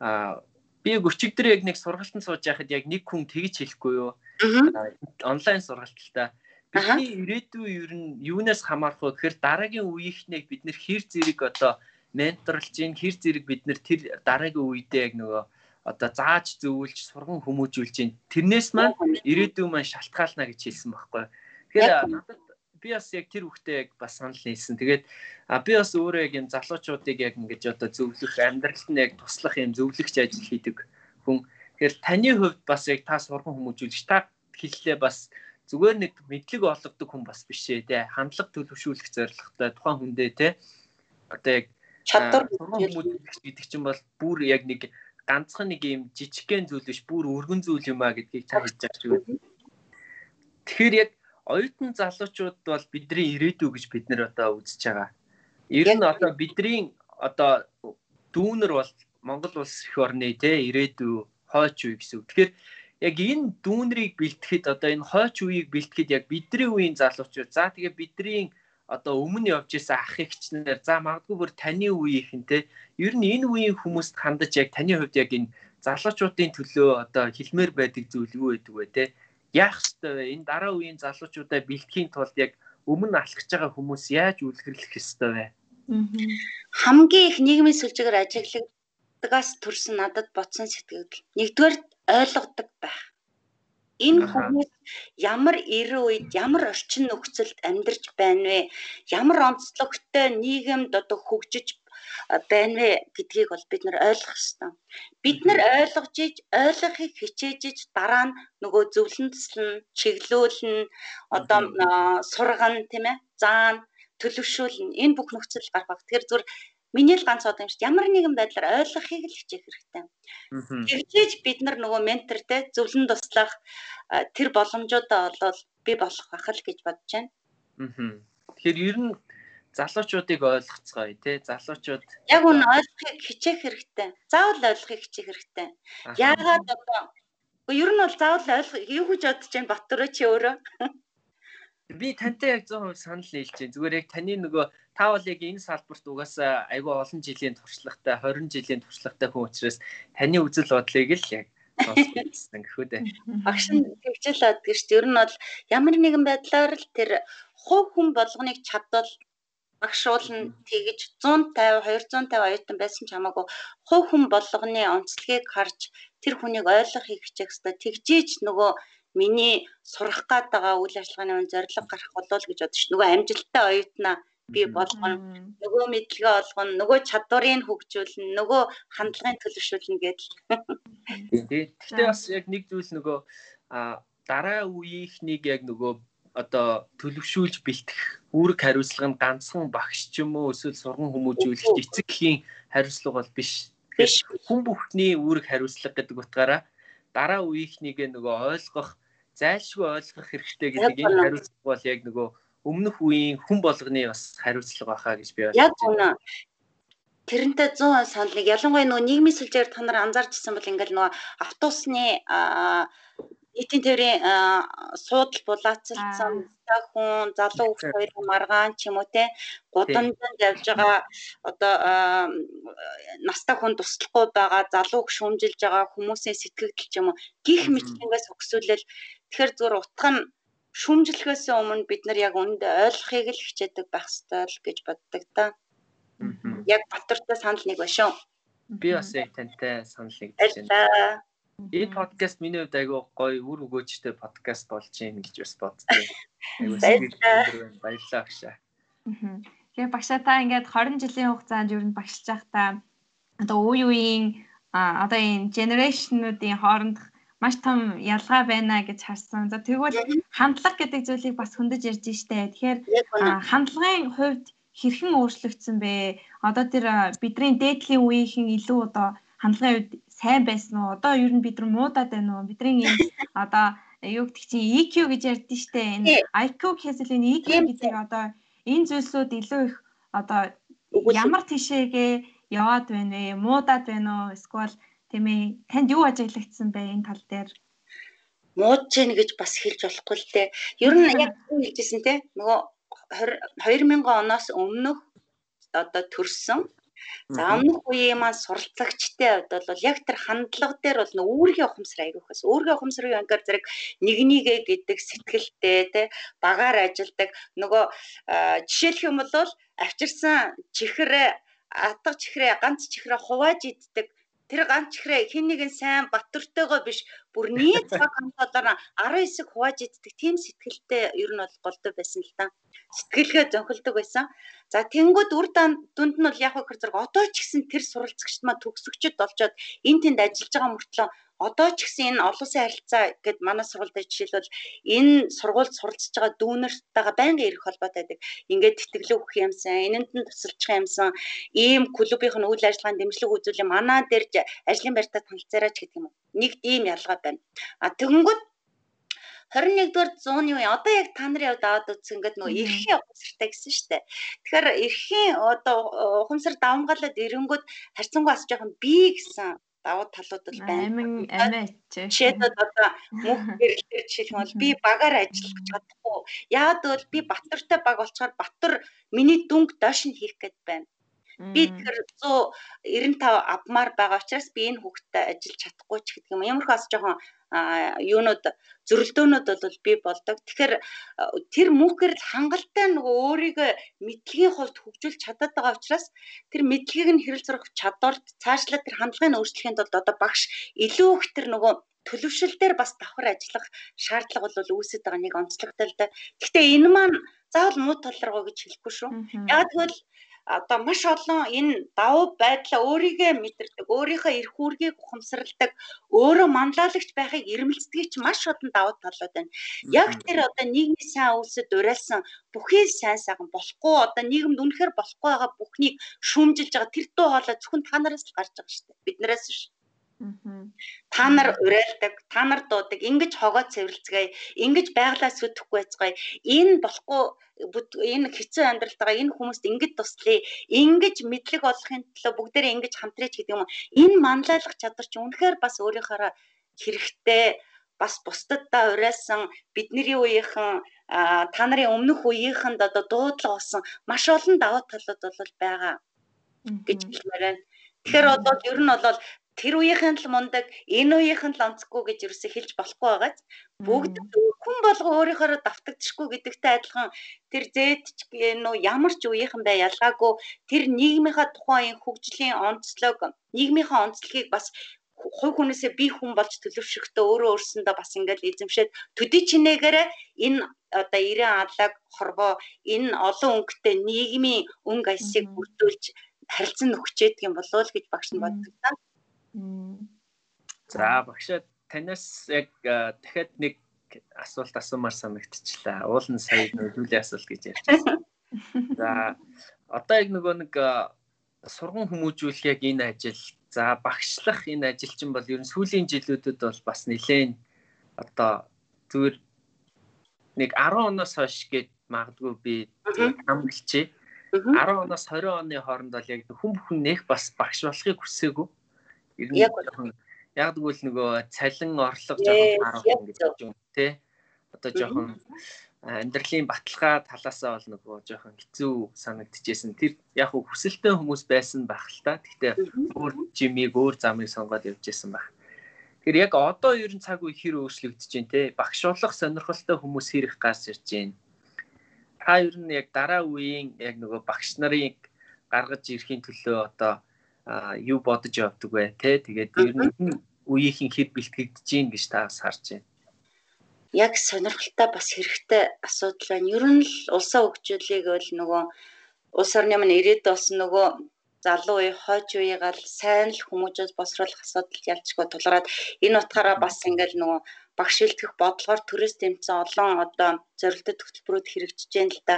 [0.03, 0.43] Аа
[0.83, 4.13] би өчигдөр яг нэг сургалтанд сууж байхад яг нэг хүн тэгж хэлэхгүй юу?
[5.25, 6.29] Онлайн сургалталтаа
[6.73, 11.73] бидний ирээдүйн ер нь юунаас хамаарах вэ гэхээр дараагийн үеийнхнийг бид нэр хэр зэрэг одоо
[12.13, 15.43] менторлж ийн хэр зэрэг бид нэр тэр дараагийн үедээ яг нөгөө
[15.89, 21.25] одоо зааж зөвүүлж сурган хүмүүжүүлж чинь тэрнээс маань ирээдүйн маань шалтгаална гэж хэлсэн байхгүй.
[21.73, 22.41] Тэгэхээр надад
[22.83, 24.77] би бас яг тэр үгтэй яг бас санал нийлсэн.
[24.77, 25.03] Тэгээд
[25.65, 29.73] би бас өөрөө яг юм залуучуудыг яг ингэж одоо зөвлөх амьдралд нь яг туслах юм
[29.73, 30.85] зөвлөгч ажил хийдэг
[31.25, 31.43] хүн.
[31.79, 34.27] Тэгэхээр таны хувьд бас яг та сурган хүмүүжүүлж та
[34.59, 35.31] хэллээ бас
[35.71, 40.49] зүгээр нэг мэдлэг олгодог хүн бас биш ээ те хандлага төлөвшүүлэх зорилготой тухайн хүндээ те
[41.31, 41.67] одоо яг
[42.03, 44.91] чадвар хүмүүжүүлэх гэдэг чинь бол бүр яг нэг
[45.29, 48.99] ганцхан нэг юм жижигхэн зүйл биш бүр өргөн зүйл юм а гэдгийг та хэлж байгаа
[48.99, 49.39] шүү.
[50.67, 51.11] Тэгэхээр яг
[51.47, 55.09] оюутан залуучууд бол бидний ирээдүй гэж бид нэр одоо үзэж байгаа.
[55.69, 57.69] Ер нь одоо бидний одоо
[58.33, 58.91] дүүнер бол
[59.23, 62.27] Монгол улс их орны те ирээдүй хойч үе гэсэн үг.
[62.29, 62.53] Тэгэхээр
[63.09, 67.95] яг энэ дүүнрийг бэлтгэхэд одоо энэ хойч үеийг бэлтгэхэд яг бидний үеийн залуучууд за тэгээ
[67.99, 68.45] бидний
[68.89, 72.59] одоо өмнө явж исэн ах эгчнэр за магадгүй бүр таны үеийнхэн те
[72.97, 75.53] ер нь энэ үеийн хүмүүст хандаж яг таны хувьд яг энэ
[75.85, 79.05] залуучуудын төлөө одоо хэлмээр байдаг зүйл юу байдаг вэ те?
[79.53, 80.25] Яах ёстой вэ?
[80.35, 82.53] Энэ дараа үеийн залуучуудаа бэлтгэхийн тулд яг
[82.89, 85.47] өмнө алхаж байгаа хүмүүс яаж үлгэрлэх ёстой вэ?
[86.83, 88.21] Хамгийн их нийгмийн сүлжээгээр
[89.19, 91.07] ажиглагдагаас төрсэн надад бодсон сэтгэл
[91.39, 91.75] нэгдүгээр
[92.19, 92.99] ойлгодог байх
[94.09, 94.71] Энэ хүмүүс
[95.35, 98.61] ямар эрүү үед ямар орчин нөхцөлд амьдарч байна вэ?
[99.19, 101.69] Ямар онцлогтой нийгэмд одоо хөгжиж
[102.51, 104.71] байна вэ гэдгийг бол бид нар ойлгох ёстой.
[105.25, 110.77] Бид нар ойлгож иж ойлгохыг хичээж иж дараа нь нөгөө зөвлөн төслөн чиглүүлэн
[111.37, 111.61] одоо
[112.33, 113.83] сургана тийм ээ заана
[114.21, 116.03] төлөвшүүлнэ энэ бүх нөхцөл гарах.
[116.03, 116.45] Тэгэхээр зүгээр
[116.97, 117.85] Миний л ганц одоо юм шүү.
[117.85, 120.05] Ямар нэгэн байдлаар ойлгохыг л хичээх хэрэгтэй.
[120.89, 123.53] Тэгжээж бид нар нөгөө ментор те зөвлөн туслах
[124.33, 127.29] тэр боломжуудаа олвол би болох байх л гэж бодож байна.
[128.57, 129.13] Тэгэхээр ер нь
[129.77, 134.09] залуучуудыг ойлгоцгоё тий залуучууд яг үн ойлгохыг хичээх хэрэгтэй.
[134.33, 135.69] Заавал ойлгохыг хичээх хэрэгтэй.
[136.17, 137.01] Яагаад одоо
[137.69, 140.57] ер нь бол заавал ойлгох юу гэж бодож байна Батөрөө чи өөрөө
[141.89, 143.73] би тантай яг 100% санал нийлж байна.
[143.73, 144.65] Зүгээр яг таны нөгөө
[144.99, 149.79] та бол яг энэ салбарт угаасаа айгүй олон жилийн туршлагатай 20 жилийн туршлагатай хүн учраас
[150.19, 151.47] таны үзэл бодлыг л яг
[151.87, 153.03] сонссон гэхүү дээ.
[153.47, 154.99] Багш нь тэгжэл аддаг шүү.
[154.99, 155.35] Ер нь бол
[155.71, 157.23] ямар нэгэн байдлаар л тэр
[157.55, 159.11] хувь хүн болгоныг чадвал
[159.79, 163.47] багш уулна тэгж 150 250 оюутан байсан ч хамаагүй
[163.87, 167.75] хувь хүн болгоны онцлогийг харж тэр хүнийг ойлгохыг хичээх хэрэгтэй.
[167.79, 168.71] Тэгжиж нөгөө
[169.15, 169.57] миний
[169.87, 172.91] сурах гад байгаа үйл ажиллагааны өмнө зорилго гарах болов гэж бодож ш.
[172.91, 174.17] Нөгөө амжилттай оюутнаа
[174.49, 175.21] би болгоно.
[175.61, 178.63] Нөгөө мэдлэгээ олгоно, нөгөө чадварыг хөгжүүлнэ, нөгөө
[178.97, 180.35] хандлагын төлөвшүүлнэ гэдэл.
[181.33, 183.19] Гэхдээ бас яг нэг зүйл нөгөө
[184.29, 186.01] дараа үеийнхнийг яг нөгөө
[186.39, 188.01] одоо төлөвшүүлж бэлтэх
[188.33, 193.31] үүрэг хариуцлага нь ганцхан багш ч юм уу эсвэл сурган хүмүүжүүлэгч эцэг гэхийн хариуцлага бол
[193.35, 193.75] биш.
[194.47, 196.61] Хүн бүхний үүрэг хариуцлага гэдэг утгаараа
[197.17, 198.95] дараа үеийнхнийг нөгөө ойлгох
[199.35, 202.29] зайлшгүй ойлгох хэрэгтэй гэдэг энэ хариуцлага бол яг нөгөө
[202.65, 205.69] өмнөх үеийн хүн болгоны бас хариуцлага байхаа гэж би ойлгож байна.
[205.69, 206.09] Яг үнэ.
[207.29, 211.13] Тэрнтэй 100% санал нэг ялангуяа нөгөө нийгмийн сүлжээр та нар анзаарчсан бол ингээл нөгөө
[211.45, 212.05] автобусны
[213.59, 214.21] нийтийн тээврийн
[215.07, 216.33] суудал булаацалсан
[216.93, 219.25] хүн залуу хүмүүс хоёр маргаан ч юм уу те
[219.75, 221.01] гудамжинд явж байгаа
[221.51, 221.75] одоо
[223.29, 228.85] настай хүн туслахгүй байгаа залууг шүүмжилж байгаа хүмүүсийн сэтгэгдэл ч юм уу гих мэтлэнгээс өгсүүлэл
[229.29, 230.21] Тэгэхээр зүгээр утга нь
[230.73, 235.45] шүүмжлэхээс өмнө бид нар яг үүндээ ойлгохыг л хичээдэг байх ёстой л гэж боддог та.
[236.67, 238.13] Яг батартай санал нэг ба шүү.
[238.83, 241.23] Би бас яг тантай санал нэгдэж байна.
[241.59, 246.03] Энэ подкаст миний хувьд айгүй гоё үр өгөөжтэй подкаст болж юм гэж бас бодсон.
[247.83, 248.55] Баярлалаа багшаа.
[249.75, 252.79] Тэгээ багшаа та ингээд 20 жилийн хугацаанд ер нь багшиж байхдаа
[253.43, 257.07] одоо үе үеийн одоо энэ генерашнуудын хоорондох
[257.41, 259.49] маш том ялгаа байна гэж харсан.
[259.51, 259.95] За тэгвэл
[260.39, 262.51] хандлага гэдэг зүйлийг бас хөндөж ярьж штэ.
[262.51, 262.79] Тэгэхээр
[263.51, 266.19] хандлагын хувьд хэрхэн өөрчлөгдсөн бэ?
[266.43, 266.85] Одоо тэр
[267.23, 269.09] бидний дээдлийн үеийнхэн илүү одоо
[269.43, 270.95] хандлагын хувьд сайн байсан уу?
[270.99, 272.49] Одоо ер нь бид нар муудаад байна уу?
[272.51, 273.07] Бидний энэ
[273.43, 273.67] одоо
[274.03, 275.83] юу гэдэг чинь EQ гэж ярьдэн штэ.
[275.99, 276.07] Энэ
[276.47, 278.25] IQ гэхээс илүү EQ гэдэг одоо
[278.67, 279.75] энэ зүйлсүүд илүү их
[280.11, 280.41] одоо
[281.23, 282.13] ямар тишээгээ
[282.51, 283.35] яваад байна вэ?
[283.39, 284.35] Муудаад байна уу?
[284.35, 284.75] Эсвэл
[285.11, 285.45] Тийм ээ.
[285.71, 287.51] Танд юу ажиглагдсан бэ энэ тал дээр?
[288.61, 290.49] Мууд чинь гэж бас хэлж болохгүй л дээ.
[290.85, 292.59] Ер нь яг хэлжсэн те нөгөө
[293.65, 294.99] 2000 оноос өмнөх
[295.73, 296.61] одоо төрсөн
[297.35, 302.41] За өмнөх үеийн маань суралцагчтай бол яг тэр хандлага дээр бол үүргийн ухамсар аягүйх бас.
[302.43, 303.65] Үүргийн ухамсар юу ангаар зэрэг
[304.05, 306.03] нэг нэгэ гэдэг сэтгэлтэй те
[306.45, 307.31] багаар ажилдаг
[307.61, 307.85] нөгөө
[308.71, 309.51] жишээлх юм бол
[309.85, 311.29] авчирсан чихрээ
[311.69, 314.07] атга чихрээ ганц чихрээ хувааж иддэг
[314.51, 320.13] тэр ганц ихрээ хин нэгэн сайн баттөртэйгоо биш бүр нийт цаг хамгаалаар 19-г хувааж иддэг
[320.21, 322.45] тийм сэтгэлтэй ер нь бол голдоо байсан л та.
[322.97, 324.25] Сэтгэлгээ зөнхөлдөг байсан.
[324.73, 328.57] За тэнгууд үр дунд нь бол яг хөө зэрэг одоо ч гэсэн тэр суралцагчд маа
[328.61, 329.55] төгсөгчд болчоод
[329.89, 331.09] эн тэнд ажиллаж байгаа мөртлөө
[331.47, 334.55] одоо ч гэсэн энэ олон улсын харилцаа гэд манай сургуультай жишээлбэл
[334.97, 338.19] энэ сургуульд суралцж байгаа дүүнертайгаа байнга ирэх холбоотой байдаг.
[338.53, 341.11] Ингээд тэтгэлэг өгөх юмсан, энэнд нь тусалчих юмсан,
[341.55, 344.25] ийм клубийнх нь үйл ажиллагаанд дэмжлэг үзүүлээ манай дээр
[344.71, 346.07] ажлын байртаа танилцаараач гэдэг юм.
[346.41, 347.39] Нэг ийм ялгаа байна.
[347.85, 348.41] А тэгэнгүүт
[349.49, 353.73] 21-р зууны үе одоо яг та нарын хувьд аваад үзсэн ингээд нөгөө эрхийн ухамсартай гэсэн
[353.73, 354.03] шүү дээ.
[354.45, 355.79] Тэгэхээр эрхийн одоо
[356.29, 357.65] ухамсар давмгаалаад ирэнгүүт
[357.97, 359.57] харьцангуй бас жоохон би гэсэн
[359.89, 360.85] давуу талууд бол байна.
[360.93, 361.73] Амин амиач.
[361.89, 362.89] Жишээлбэл одоо
[363.25, 366.19] мөнх гэрэлтэр жишээлх нь бол би багаар ажиллах чадахгүй.
[366.53, 368.73] Яагаад гэвэл би Батөртэй баг болчоор Батөр
[369.17, 370.87] миний дүнг доош нь хийх гээд байна.
[371.55, 373.23] Би тэр 195
[373.55, 376.43] авмаар байгаа учраас би энэ хүүхдтэй ажиллаж чадахгүй ч гэдэг юм.
[376.53, 377.17] Ямархуу бас жоохон
[377.53, 378.45] юунууд
[378.89, 380.37] зөрөлдөөнүүд бол би болдог.
[380.45, 380.75] Тэгэхээр
[381.55, 383.71] тэр мөнхгэрл хангалттай нөгөө өөрийгөө
[384.05, 386.07] мэдлэгийн хувьд хөгжүүлж чадаад байгаа учраас
[386.53, 390.43] тэр мэдлэгийг нь хэрэл зурах чадварт цаашлаад тэр хандлагын өөрчлөхийн тулд одоо багш
[390.77, 391.73] илүү их тэр нөгөө
[392.09, 393.67] төлөвшил дээр бас давхар ажиллах
[394.05, 396.07] шаардлага бол үүсэж байгаа нэг онцлогтой л да.
[396.41, 397.17] Гэхдээ энэ маань
[397.53, 399.11] заавал муу талраа гэж хэлэхгүй шүү.
[399.53, 399.97] Яг тэгвэл
[400.57, 405.71] одоо маш олон энэ давуу байдлаа өөрийгөө мэдэрдэг, өөрийнхөө эрх үүргийг ухамсарладаг,
[406.21, 409.51] өөрөө манлайлагч байхыг эрмэлздэг ч маш олон давуу талууд байна.
[410.03, 412.21] Яг тэр одоо нийгмийн сайн үйлсэд уриалсан
[412.55, 415.95] бүхий сайн сайхан болохгүй одоо нийгэмд үнэхээр болохгүй байгаа бүхнийг
[416.29, 419.05] шүүмжилж байгаа тэр дуу хоолой зөвхөн та нараас л гарч байгаа шүү дээ.
[419.07, 419.61] Биднээс биш.
[421.15, 426.15] Та нар уриалдаг, та нар дуудаг, ингэж хогоо цэвэрлцгээе, ингэж байглаа сүтгэхгүй байцгаая.
[426.43, 427.23] Энэ болохгүй
[428.15, 430.43] энэ хэцүү амьдралтайгаа энэ хүмүүст ингэж туслая,
[430.81, 433.63] ингэж мэдлэг олохын төлөө бүгдээрээ ингэж хамтраач гэдэг юм.
[434.03, 436.31] Энэ манлайлах чадвар чинь үнэхээр бас өөрийнхөө
[436.83, 437.45] хэрэгтэй
[437.99, 439.41] бас бусдадаа уриалсан
[439.75, 440.83] бидний үеийнхэн
[441.55, 445.95] та нарын өмнөх үеийнхэнд одоо дуудлага болсон маш олон давуу талууд бол байгаа
[446.87, 447.61] гэж хэлмээр байна.
[448.05, 449.19] Тэгэхээр одоо ер нь бол
[449.59, 453.35] тэр үеийнхэн л мундаг, энэ үеийнхэн л онцгүй гэж юусе хэлж болохгүй байгаа.
[453.87, 454.15] Бүгд
[454.63, 457.09] хүн болго өөрийнхөө давтагдчихгүй гэдэгтэй адилхан
[457.51, 458.21] тэр зэд ч
[458.63, 460.33] нөө ямар ч үеийнхэн бай ялгаагүй
[460.71, 463.19] тэр нийгмийнхаа тухайн хөгжлийн онцлог,
[463.57, 464.71] нийгмийнхаа онцлогийг бас
[465.19, 468.89] хувь хүнээсээ би хүн болж төлөвшөхдөө өөрөө өөрсөндөө бас ингээд эзэмшээд
[469.19, 469.97] төдий чинээгээр
[470.47, 470.61] энэ
[471.01, 472.53] одоо 90 алаг хорвоо
[472.95, 476.05] энэ олон өнгөтэй нийгмийн өнгө аясыг бүрдүүлж
[476.55, 478.91] харилцан өгчээд юм болов уу гэж багш нь боддог та.
[479.55, 483.81] За багшаа танаас яг дахиад нэг
[484.37, 486.09] асуулт асуумаар санагдчихлаа.
[486.09, 488.25] Уул нь сая нөлөөллийн асуулт гэж ярьж байсан.
[489.01, 489.37] За
[489.89, 490.73] одоо яг нөгөө нэг
[491.65, 496.61] сургууль хүмүүжүүлэх яг энэ ажил за багшлах энэ ажил чинь бол ер нь сүүлийн жилүүдэд
[496.61, 497.53] бол бас нэлээд
[498.17, 498.65] одоо
[499.13, 499.37] зүгээр
[500.57, 502.75] нэг 10 оноос хойш гээд магадгүй би
[503.45, 504.05] хамгаалчээ.
[504.57, 508.67] 10 оноос 20 оны хооронд бол яг хүн бүхэн нэх бас багш болохыг хүсээгүй
[509.39, 510.11] Ер нь жоохон
[510.59, 514.19] яг тэгвэл нөгөө цалин орлого жоохон харах гэж юм тий.
[514.75, 515.29] Одоо жоохон
[516.03, 519.95] амьдралын баталгаа талаасаа бол нөгөө жоохон хэцүү санагдчихсэн.
[519.95, 522.43] Тэр яг хүсэлтэй хүмүүс байсан байх л та.
[522.43, 522.75] Гэхдээ
[523.15, 525.47] өөр жимийг өөр замыг сонгоод явж исэн байх.
[526.23, 530.59] Тэгэхээр яг одоо ер нь цаг үе хэр өөрчлөгдөж байна те багшуулах сонирхолтой хүмүүс хэрэг
[530.59, 531.35] гарч ирж байна.
[532.43, 535.15] Та ер нь яг дараа үеийн яг нөгөө багш нарын
[535.71, 537.23] гаргаж ирэхийн төлөө одоо
[538.13, 540.41] юу бодож явдаг вэ те тэгээд ер нь
[540.73, 543.07] үеийнхэн хэд бэлтгэгдэж гин гэж та бас харж байна.
[544.13, 546.73] Яг сонирхолтой бас хэрэгтэй асуудал байна.
[546.77, 548.83] Ер нь л улсаа хөгжүүлэх бол нөгөө
[549.61, 551.07] улс орны өмнө ирээд болсон нөгөө
[551.65, 555.87] залуу үе хойч үеийг л сайн л хүмүүжээс босруулах асуудал ялчгүй тулгараад
[556.25, 557.61] энэ утгаараа бас ингээл нөгөө
[557.99, 562.57] багш шилтгэх бодлогоор төрөөс тэмцэн олон одоо зорилттой хөтөлбөрүүд хэрэгжиж байна л да.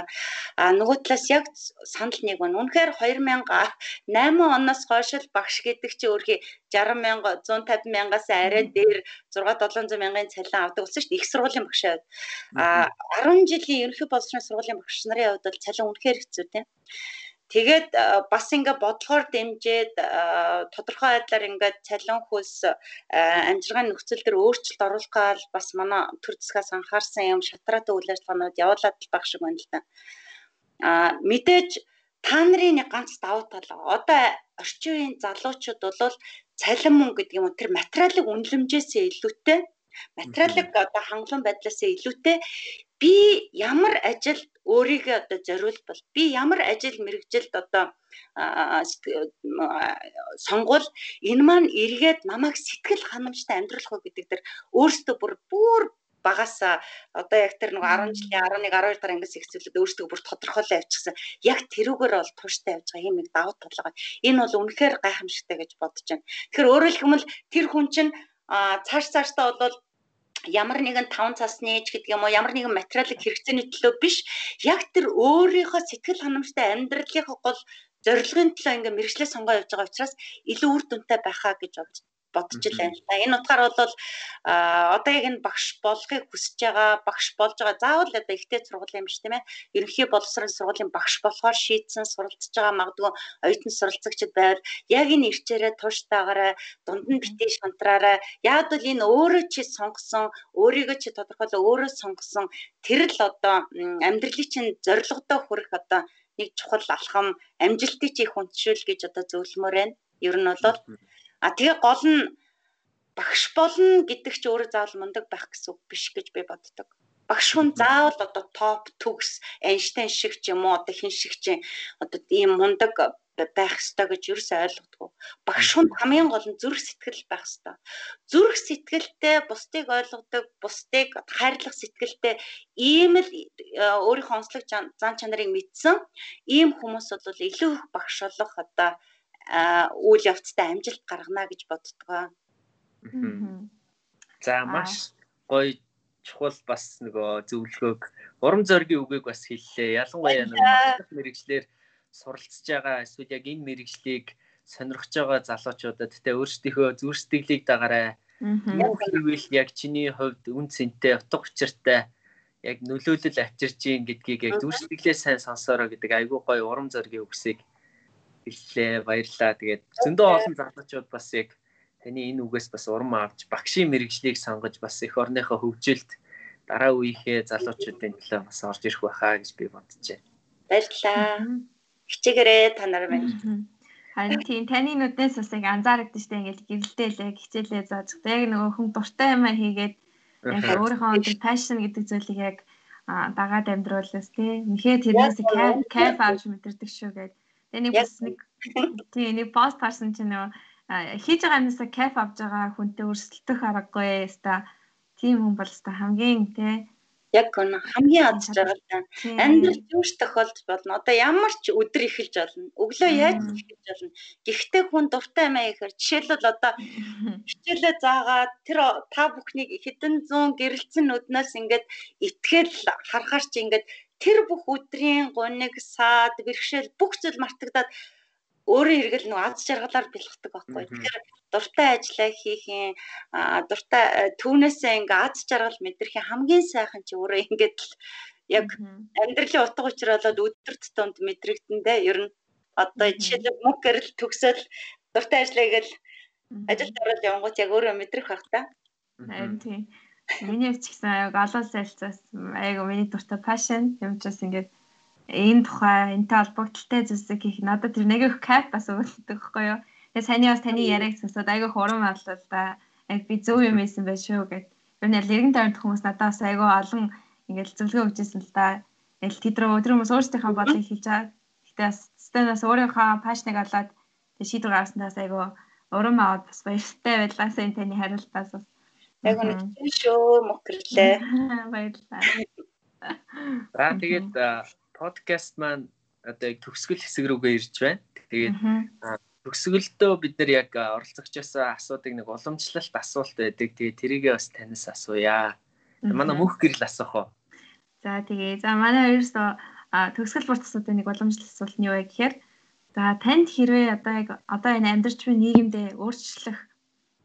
[0.61, 1.45] А нөгөө талаас яг
[1.93, 2.61] санал нэг байна.
[2.61, 6.37] Үнэхээр 2008 оноос хойш л багш гэдэг чи өөрхий
[6.69, 9.01] 60 мянга 150 мянгаас арай дээр
[9.33, 11.17] 6 700 мянган цалин авдаг болсон шүү дээ.
[11.17, 12.05] Их сургуулийн багшийн хувьд.
[12.61, 12.65] А
[13.25, 16.65] 10 жилийн ерөнхий боловсролын сургуулийн багш нарын хувьд бол цалин үнэхээр хэцүү тийм.
[17.51, 17.91] Тэгээд
[18.31, 19.91] бас ингээ бодлогоор дэмжиж
[20.71, 22.63] тодорхой байдлаар ингээ цалин хөлс
[23.11, 28.61] амжиргааны нөхцөл төр өөрчлөлт оруулах гал бас манай төр засгаас анхаарсан юм шатраатай үйл ажиллагаанууд
[28.63, 29.79] явуулаад байх шиг байна л да.
[30.87, 30.91] А
[31.27, 31.71] мэдээж
[32.23, 34.23] та нарын нэг ганц давуу тал одоо
[34.61, 36.15] орчин үеийн залуучууд бол
[36.61, 37.59] цалин мөн гэдэг юм уу?
[37.59, 39.59] Тэр материалын үнэлэмжээс илүүтэй
[40.19, 42.37] материалыг одоо хангалуун байдлаас илүүтэй
[43.01, 43.13] би
[43.69, 47.85] ямар ажилд өөрийгөө одоо зориулбал би ямар ажил мэрэгжилд одоо
[50.47, 50.85] сонгол
[51.31, 54.43] энэ маань эргээд намайг сэтгэл ханамжтай амьдруулах уу гэдэг дээр
[54.79, 55.83] өөртөө бүр бүр
[56.23, 56.75] багасаа
[57.13, 61.15] одоо яг тэр нэг 10 жилийн 11 12 дараа ингээс ихсүүлээд өөрсдөө бүр тодорхойлоо явчихсан.
[61.41, 63.93] Яг тэрүүгээр бол тууштай явж байгаа юм нэг давуу талгаа.
[64.27, 66.25] Энэ бол үнэхээр гайхамшигтай гэж бодож байна.
[66.53, 68.11] Тэгэхээр өөрөөр хэлбэл тэр хүн чинь
[68.87, 69.75] цааш цаашдаа бол
[70.49, 74.15] ямар нэгэн таван цасны ч гэдэг юм уу ямар нэгэн материалын хэрэгцээний төлөө биш
[74.73, 77.59] яг тэр өөрийнхөө сэтгэл ханамжтай амьдралынхаа гол
[78.05, 80.13] зорилгын төлөө ингээ мэрэгчлээ сонгоо явж байгаа учраас
[80.51, 81.97] илүү үр дүнтэй байхаа гэж бодож
[82.33, 83.15] бодож л байна л да.
[83.23, 83.93] Энэ утгаар бол
[84.43, 89.05] одоо яг энэ багш болохыг хүсэж байгаа багш болж байгаа заавал одоо ихтэй сургууль юм
[89.07, 89.47] биш тийм ээ.
[89.77, 93.11] Ерөнхий боловсрол сургуулийн багш болохоор шийдсэн суралцж байгаа магадгүй
[93.45, 96.51] оюутан суралцагчд байвал яг энэ ирчээрээ тууштайгаараа
[96.85, 100.25] дунд нь битээ шантраараа яг л энэ өөрөө чи сонгосон
[100.61, 102.45] өөрийгөө чи тодорхойлоо өөрөө сонгосон
[102.85, 103.55] тэр л одоо
[104.07, 106.01] амьдралын чинь зорилгодоо хүрэх одоо
[106.37, 107.27] нэг чухал алхам
[107.65, 109.97] амжилтыг чи их хүндэшүүл гэж одоо зөвлөмөр байна.
[110.27, 110.79] Ер нь бол
[111.45, 112.31] А тэгээ гол нь
[113.17, 116.87] багш болно гэдэг чи өөрөө заавал мундаг байх гэсэн үг биш гэж би боддог.
[117.29, 119.31] Багш хүн заавал одоо топ төгс
[119.69, 121.45] Эйнштейн шиг ч юм уу одоо хин шиг ч
[122.03, 122.91] одоо ийм мундаг
[123.57, 125.09] байх ёстой гэж юу ч ойлгодгоо.
[125.47, 127.75] Багш хүн хамгийн гол нь зүрх сэтгэл байх ёстой.
[128.31, 132.35] Зүрх сэтгэлтэй бусдыг ойлгодог, бусдыг хайрлах сэтгэлтэй
[132.75, 133.41] ийм л э,
[134.07, 134.63] өөрийнхөө онцлог
[135.01, 135.97] зан чанарыг мэдсэн
[136.55, 138.91] ийм хүмүүс бол илүү их багш болох одоо
[139.49, 142.23] үйл явцтай амжилт гаргана гэж боддгоо.
[144.41, 145.13] За маш
[145.49, 145.77] гоё
[146.23, 148.01] чухал бас нөгөө зөвлөгөөг
[148.45, 150.05] урам зоригийн үгийг бас хэллээ.
[150.05, 151.65] Ялангуяа нөгөө мэрэгчлэр
[152.13, 158.17] суралцж байгаа эсвэл яг энэ мэрэгжлийг сонирхож байгаа залуучуудад тэ өөрсдийнхөө зүрх сэтгэлийг дагаарай.
[158.41, 161.99] Юу хийвэл яг чиний хувьд үн цэнтэй, утга учиртай
[162.61, 167.25] яг нөлөөлөл авчирч ийн гэдгийг яг зүрх сэтгэлээ сайн сонсороо гэдэг айгүй гоё урам зоригийн
[167.25, 167.59] үгсийг
[168.45, 169.05] хэллээ.
[169.07, 169.53] Баярлалаа.
[169.59, 171.49] Тэгээд зөндөө олон залуучууд бас яг
[172.01, 176.09] таны энэ үгээс бас урам авч багшийн мэрэгжлийг сонгож бас эх орныхоо хөгжилд
[176.65, 180.19] дараа үеийнхээ залуучуудын төлөө бас орж ирэх байхаа гэж би бодчихжээ.
[180.69, 181.61] Баярлалаа.
[182.11, 183.29] Хичээгээрээ та нар байна.
[184.15, 188.09] Харин тийм таны нүднээс бас яг анзаарэгдэн штэ ингээл гэрэлтээлээ хичээлээ зааж.
[188.27, 189.95] Яг нөгөө хүн дуртай юм хийгээд
[190.57, 192.57] яг өөрийнхөө өндөр passion гэдэг зүйлийг яг
[193.07, 194.65] дагаад амьдруулсан тий.
[194.67, 195.37] Үнэхээр тэрнээс
[195.95, 197.40] кайф авч мэдэрдэг шүү гэдэг
[197.71, 198.37] Тэгээ нэг бас нэг
[199.13, 200.51] тийм нэг пост гарсан чинь нөгөө
[201.23, 204.67] хийж байгаа юмсаа кайф авж байгаа хүнтэй өрсөлдөх аргагүй яста
[205.19, 206.75] тийм хүн бол өста хамгийн тий
[207.31, 207.63] яг гоо
[207.93, 209.01] хамгийн аз жаргалтай
[209.43, 210.99] амьдрал юуш тохиолдож болно.
[210.99, 212.67] Одоо ямар ч өдөр эхэлж болно.
[212.83, 214.11] Өглөө яаж эхэлж болно.
[214.45, 216.73] Гэхдээ хүн дуртай юм ихээр жишээлбэл одоо
[217.49, 218.79] хичээлээ заагаад тэр
[219.15, 221.85] та бүхнийг хэдэн зуун гэрэлцэн нүднээс ингээд
[222.27, 222.75] итгэл
[223.09, 223.85] харахаар чи ингээд
[224.23, 227.89] тэр бүх өдрийн гуниг саад бэрхшээл бүх зүйл мартагдаад
[228.69, 230.83] өөрөө хэрэгэл нэг аз жаргалаар бэлгдэг байхгүй.
[230.85, 231.17] Тэгэхээр
[231.51, 232.93] дуртай ажиллаа хийх юм
[233.69, 237.93] дуртай э, түүнээсээ ингээ аз жаргал мэдрэхийн хамгийн сайхан чи өөрөө ингээд л
[238.57, 238.67] яг
[239.23, 242.33] амьдралын утга учир болоод өдөр тутамд мэдрэгдэндээ ер нь
[242.83, 244.61] одоо жишээлбэл мөнгө гэрэл төгсөөл
[245.13, 245.91] дуртай ажиллая гэл
[246.71, 248.61] ажилд ороод явгоот яг өөрөө мэдрэх байх та.
[249.19, 249.81] Харин тийм.
[250.47, 254.69] Миний хувьд ч гэсэн аяг олон сайлцаас аяг миний дуртай passion юм ч бас ингээд
[255.31, 259.79] энэ тухай энтэй холбогдлолтой зүйлсийг хийх надад тэр нэг их кайф бас өгдөг байхгүй юу.
[260.11, 262.63] Тэгээ саний бас таны яриаг сонсоод аягүй хурам аллаа да.
[263.07, 264.65] Яг би зөв юм хийсэн байх шүү гэд.
[265.01, 267.03] Ер нь лэргэн тойрны хүмүүс надаас аягүй олон
[267.47, 268.67] ингээд зөвлөгөө өгчээсэн л да.
[269.23, 271.31] Ингээл тэд рүү өдөр хүмүүс өөрсдийнхөө бодлыг хэлж байгаа.
[271.67, 273.89] Гэтэ бас стенаас өөрийнхөө пашныг олоод
[274.35, 275.47] тэг шийдвэр гаргасандаас аягүй
[275.91, 278.65] урам аваад бас баяртай байлаа сайн таны хариултаас бас
[279.21, 279.53] Яг үнэ
[279.85, 281.13] шүү мөкрлээ.
[281.73, 282.21] Баярлалаа.
[283.77, 284.33] За тэгээд
[284.97, 285.89] подкаст маань
[286.25, 288.01] одоо яг төгсгөл хэсэг рүүгээ ирж байна.
[288.33, 288.57] Тэгээд
[289.45, 293.77] төгсгөлдөө бид нар яг оролцогчоос асуудыг нэг уламжлалт асуулт байдаг.
[293.77, 295.57] Тэгээд тэрийгээ бас танаас асууя.
[296.01, 297.27] Манай мөнх гэрэл асуух уу?
[298.01, 298.61] За тэгээ.
[298.65, 299.57] За манай хоёрсоо
[300.17, 302.33] төгсгөл бүрт асуудаг нэг уламжлалт асуулт нь юу вэ гэхээр
[302.97, 306.59] за танд хэрвээ одоо яг одоо энэ амьдарч буй нийгэмдээ өөрчлөх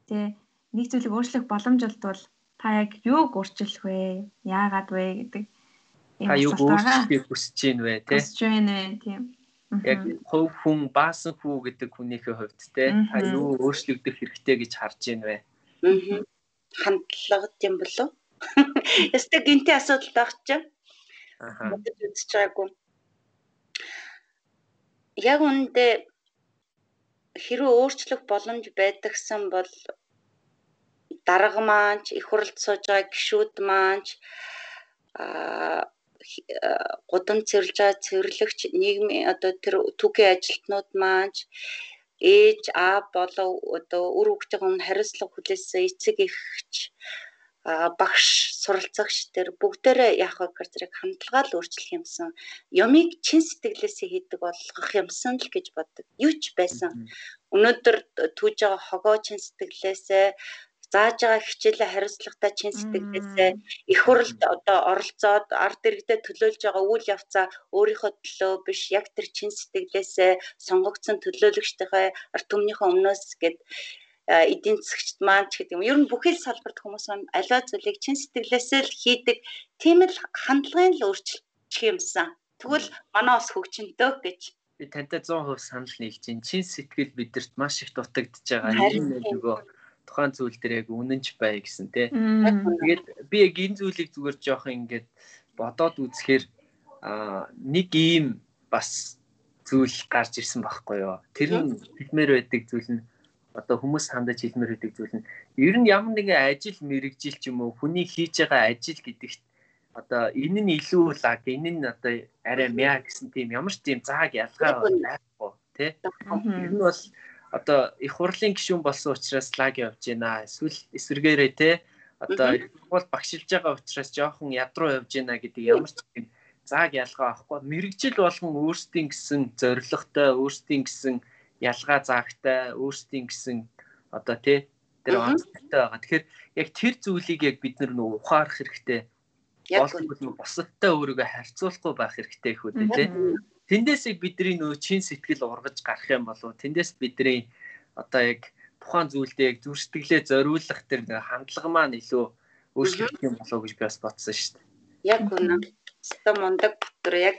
[0.09, 0.37] тий
[0.73, 2.23] нэг зүйлийг өөрчлөх боломж олдвол
[2.59, 4.27] та яг юуг өөрчлөх вэ?
[4.43, 5.45] Яагаад вэ гэдэг
[6.25, 8.17] та юуг өөрчлөхийг хүсэж байна вэ те?
[8.17, 9.23] Хүсэж байна тийм.
[9.85, 10.01] Яг
[10.31, 15.27] хувь хүн баасан хүү гэдэг хүнийхээ хувьд те та юу өөрчлөгдөх хэрэгтэй гэж харж байна
[15.27, 15.37] вэ?
[15.85, 16.23] Аа.
[16.81, 18.11] Хандлага тийм болов?
[19.17, 20.67] Ястэ гинти асуудал байх чинь.
[21.43, 21.77] Аа.
[21.77, 22.69] Үзэж байгаагүй.
[25.21, 25.93] Яг үүндээ
[27.45, 29.69] хэрвээ өөрчлөх боломж байдагсан бол
[31.29, 34.09] дарга маань ч их хурлд сууж байгаа гишүүд маань ч
[37.11, 41.39] гудам цэвэрлж байгаа цэвэрлэгч нийгмийн одоо тэр түүхийн ажилтнууд маань
[42.39, 46.75] ээж аа болов одоо үр хүүхдийн өмнө хариуцлага хүлээсэн эцэг эхч
[47.99, 48.27] багш
[48.63, 52.31] суралцагч тэр бүгдээрээ вэ гэхээр зэрэг хандлагаа л өөрчлөх юмсан
[52.71, 56.07] юмыг чин сэтгэлээсээ хийдэг болгох юмсан л гэж боддог.
[56.27, 57.11] Юу ч байсан.
[57.51, 57.97] Өнөөдөр
[58.39, 60.27] түүж байгаа хогоо чин сэтгэлээсээ
[60.95, 63.51] зааж байгаа хичээлээ хариуцлагатай чин сэтгэлээсээ
[63.93, 69.27] их хурлд одоо оролцоод ард иргэдэд төлөөлж байгаа үйл явцаа өөрийнхөө төлөө биш яг тэр
[69.37, 70.33] чин сэтгэлээсээ
[70.67, 73.59] сонгогдсон төлөөлөгчдийнхээ ард түмнийхээ өмнөөс гээд
[74.27, 75.87] эдийн засагчд маань ч гэдэг юм.
[75.87, 77.07] Ер нь бүхэл салбарт хүмүүс
[77.39, 79.39] аливаа зүйлийг чин сэтгэлээсээ л хийдэг.
[79.79, 81.47] Тийм л хандлагын л өөрчлөлт
[81.91, 82.35] юмсан.
[82.59, 84.41] Тэгвэл манай бас хөгжинтэй гэж
[84.79, 88.93] би тантай 100% санал нэгж чинь чин сэтгэл бидэрт маш их дутагдж байгаа.
[88.93, 89.59] Энэ нөгөө
[90.07, 92.09] тухайн зүйл дээр яг үнэнч бай гэсэн тий.
[92.09, 95.07] Тэгээд би яг энэ зүйлийг зүгээр жоох ингээд
[95.59, 96.45] бодоод үзэхээр
[97.03, 98.41] а нэг ийм
[98.71, 99.19] бас
[99.67, 101.19] зүйл гарч ирсэн байхгүй юу.
[101.35, 103.03] Тэр нь хэлмээр байдаг зүйл нь
[103.57, 105.27] одоо хүмүүс хандаж хэлмээр байдаг зүйл нь
[105.59, 109.43] ер нь ямар нэгэн ажил мэрэгжил ч юм уу хүний хийж байгаа ажил гэдэгт
[109.99, 114.01] одоо энэ нь илүү лаг энэ нь одоо арай мяа гэсэн тийм ямар ч тийм
[114.05, 115.91] зааг ялгаа байхгүй тий.
[116.71, 117.01] Нь бол
[117.57, 120.45] одоо их хурлын гишүүн болсон учраас лаг явж байна.
[120.45, 121.71] Эсвэл эсвэргээрээ те
[122.21, 122.49] одоо
[122.89, 126.27] хурл багшилж байгаа учраас жоохон ядруу явж байна гэдэг ямар ч юм
[126.69, 127.61] зааг ялгаа авахгүй.
[127.63, 131.15] Мэргэжил болгон өөрсдийн гэсэн зорилготой, өөрсдийн гэсэн
[131.63, 133.57] ялгаа заагтай, өөрсдийн гэсэн
[134.11, 134.69] одоо те
[135.05, 136.01] тэр онцлогтой байгаа.
[136.03, 136.25] Тэгэхээр
[136.61, 139.01] яг тэр зүйлийг яг бид нар нөө ухаарах хэрэгтэй.
[139.71, 143.05] Болтол босодтой өөрийгөө харьцуулахгүй байх хэрэгтэй их үү те
[143.71, 147.51] тэндээс бидний нөө чин сэтгэл ургаж гарах юм болов тэндээс бидний
[147.95, 148.43] одоо яг
[148.81, 152.25] тухайн зүйлдээ яг зүрстгэлээ зориулах тэр хандлага маань илүү
[152.79, 154.65] өөрчлөгдөх юм болов гэж би бас бодсон шүү дээ.
[155.15, 155.57] Яг үнэ.
[156.07, 157.39] Өстө мундаг дотор яг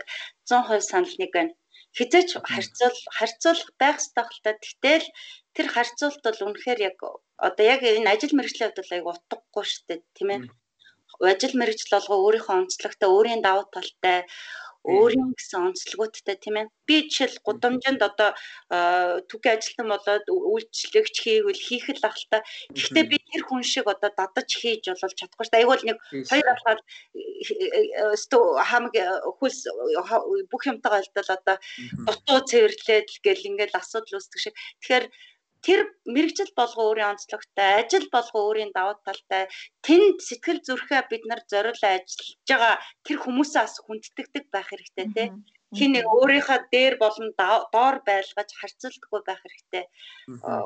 [0.50, 1.54] 100% санал нэг байна.
[1.98, 4.56] Хизээч харьцуул харьцуулах байх хэлтэй.
[4.60, 5.08] Тэгтэл
[5.56, 6.98] тэр харьцуулт бол үнэхээр яг
[7.38, 10.42] одоо яг энэ ажил мэргэжлийн хувьд аяг утгагүй шүү дээ, тийм ээ.
[11.32, 14.18] Ажил мэргэжил болгоо өөрийнхөө онцлогтой, өөрийн давуу талтай
[14.88, 16.72] өөрийн гэсэн онцлогуудтай тийм ээ.
[16.88, 18.32] Би жишээл гудамжинд одоо
[19.28, 22.40] түүхий ажилтан болоод үйлчлэгч хийвэл хийх л ахalta.
[22.72, 25.62] Гэхдээ би тэр хүн шиг одоо дадаж хийж болол чадахгүй шүү дээ.
[25.62, 25.98] Айгуул нэг
[26.32, 26.80] хоёр алхаад
[28.16, 28.96] өстө хамаг
[29.40, 29.60] хөлс
[30.48, 31.56] бүх юмтайгаа альдал одоо
[32.08, 34.56] дутуу цэвэрлээд л гэл ингээл асуудал үүсдэг шиг.
[34.80, 35.06] Тэгэхээр
[35.66, 39.48] тэр мэрэгжил болго өөрийн онцлогтой, ажил болго өөрийн давуу талтай
[39.86, 45.30] тэнд сэтгэл зүрхээ бид нар зориулан ажиллаж байгаа тэр хүмүүсээ бас хүндэтгдэг байх хэрэгтэй тий.
[45.76, 49.84] Хин нэг өөрийнхөө дээр болон доор байлгаж харьцуулдаггүй байх хэрэгтэй.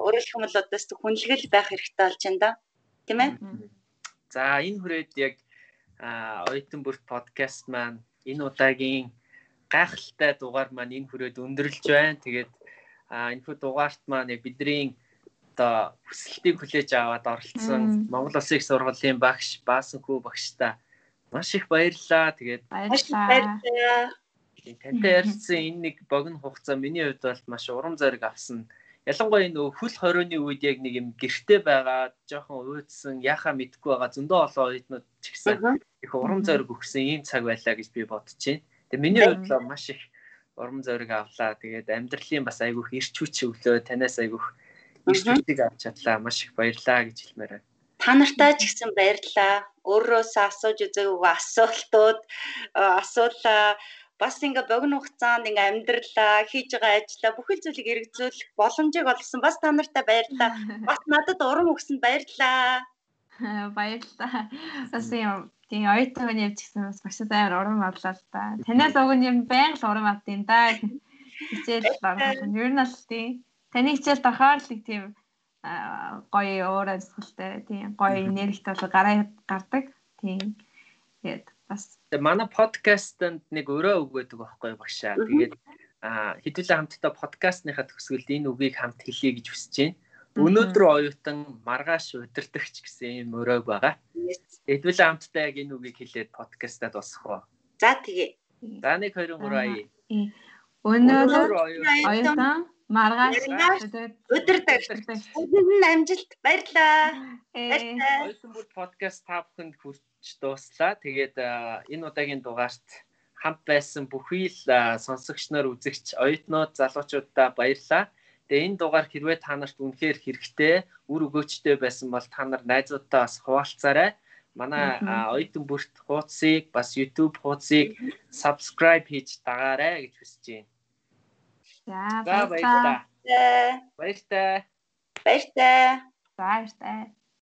[0.05, 2.51] Өөрөөр хэлбэл одоо хүнлэгэл байх хэрэгтэй болж байна да.
[3.09, 3.31] Тийм ээ?
[4.29, 5.35] За энэ хүрээд яг
[6.01, 9.09] оюутан бүрт подкаст маань энэ удаагийн
[9.73, 12.21] гайхалтай дугаар маань энэ хүрээд өндөрлж байна.
[12.21, 12.51] Тэгээд
[13.11, 14.95] а энэ хүү дугаарт маань бидний
[15.51, 20.79] одоо хүсэлтийг хүлээж аваад оролцсон Монгол Улсын сургуулийн багш Баасанхүү багштай
[21.31, 22.31] маш их баярлалаа.
[22.35, 24.11] Тэгээд баярлалаа.
[24.61, 28.69] Тантай ярилцсан энэ нэг богино хугацаа миний хувьд бол маш урам зориг авсан.
[29.09, 34.13] Ялангуяа нөө хөл хорионы үед яг нэг юм гэрте байгаа, жоохон уйдсан, яхаа мэдгүй байгаа
[34.13, 38.37] зөндөө олон оюутнууд ч гэсэн их урам зориг өгсөн ийм цаг байлаа гэж би бодож
[38.37, 38.61] байна.
[38.93, 40.01] Тэгээ миний хувьд л маш их
[40.61, 41.57] урам зориг авлаа.
[41.57, 44.45] Тэгээд амьдралын бас айгүйх ирч хүч өглөө танаас айгүйх
[45.09, 46.21] ирч хүчийг авч чадлаа.
[46.21, 47.67] Маш их баярлаа гэж хэлмээр байна.
[48.01, 49.65] Та нартай ч гэсэн баярлаа.
[49.81, 52.19] Өөрөөсөө асууж үзээгүй асуултууд
[52.77, 53.77] асуулаа
[54.21, 59.57] бас ингээ богино хугацаанд ингээ амьдралаа хийж байгаа ажлаа бүхэл зүйлийг эргцүүлэх боломжийг олгосон бас
[59.57, 60.51] та нартай баярлалаа.
[60.89, 62.85] Бас надад урам өгсөнд баярлалаа.
[63.77, 64.49] Баярлалаа.
[64.91, 68.59] Бас юм Тийм оюутан явж гисэн бас маш амар урам авлаа л та.
[68.67, 70.75] Танаас уг нь юм байнга л урам авдیں۔ да.
[70.75, 72.43] Хичээл багш.
[72.43, 73.39] Ер нь л тийм.
[73.71, 75.15] Таны хичээл дахаар л тийм
[76.27, 79.95] гоё уурай зөвхөлтэй тийм гоё энергит бол гараа гардаг.
[80.19, 80.59] Тийм.
[81.23, 85.15] Тэгээд бас манай подкастэнд нэг өрөө байдаг байхгүй багшаа.
[85.15, 85.55] Тэгээд
[86.43, 89.95] хэдүүлээ хамтдаа подкастныхаа төгсгөлд энэ үгийг хамт хэлье гэж хүсэж байна.
[90.39, 93.99] Өнөөдөр оюутан маргааш удирдахч гэсэн юм өрөөг байгаа.
[94.63, 97.41] Эдвэл хамтдаа яг энэ үгийг хэлээд подкастад босох уу?
[97.75, 98.39] За тэгээ.
[98.79, 99.83] За 1 2 3 ая.
[100.87, 103.43] Өнөөдөр оюутан маргааш
[104.31, 104.87] удирдахч.
[105.35, 107.11] Өдөрт амжилт баярлаа.
[107.51, 110.95] Оюутан бүр подкаст та бүхэнд хүрч дууслаа.
[110.95, 111.35] Тэгээд
[111.91, 112.87] энэ удаагийн дугаарт
[113.35, 114.63] хамт байсан бүхий л
[114.95, 118.07] сонсогч нар үзэгч оюутнууд залуучуудаа баярлалаа.
[118.51, 123.23] Тэгээ энэ дугаар хэрвээ та нарт үнэхээр хэрэгтэй, үр өгөөчтэй байсан бол та нар найзуудтаа
[123.23, 124.11] бас хуваалцаарай.
[124.59, 124.99] манай
[125.31, 127.95] оюутан бүрт хуудсыг бас YouTube хуудсыг
[128.27, 130.67] subscribe хийж дагаарай гэж хүсэж байна.
[132.27, 132.99] За баярлалаа.
[133.95, 134.67] Баяртай.
[135.23, 136.03] Баяртай.
[136.35, 137.15] Баяртай.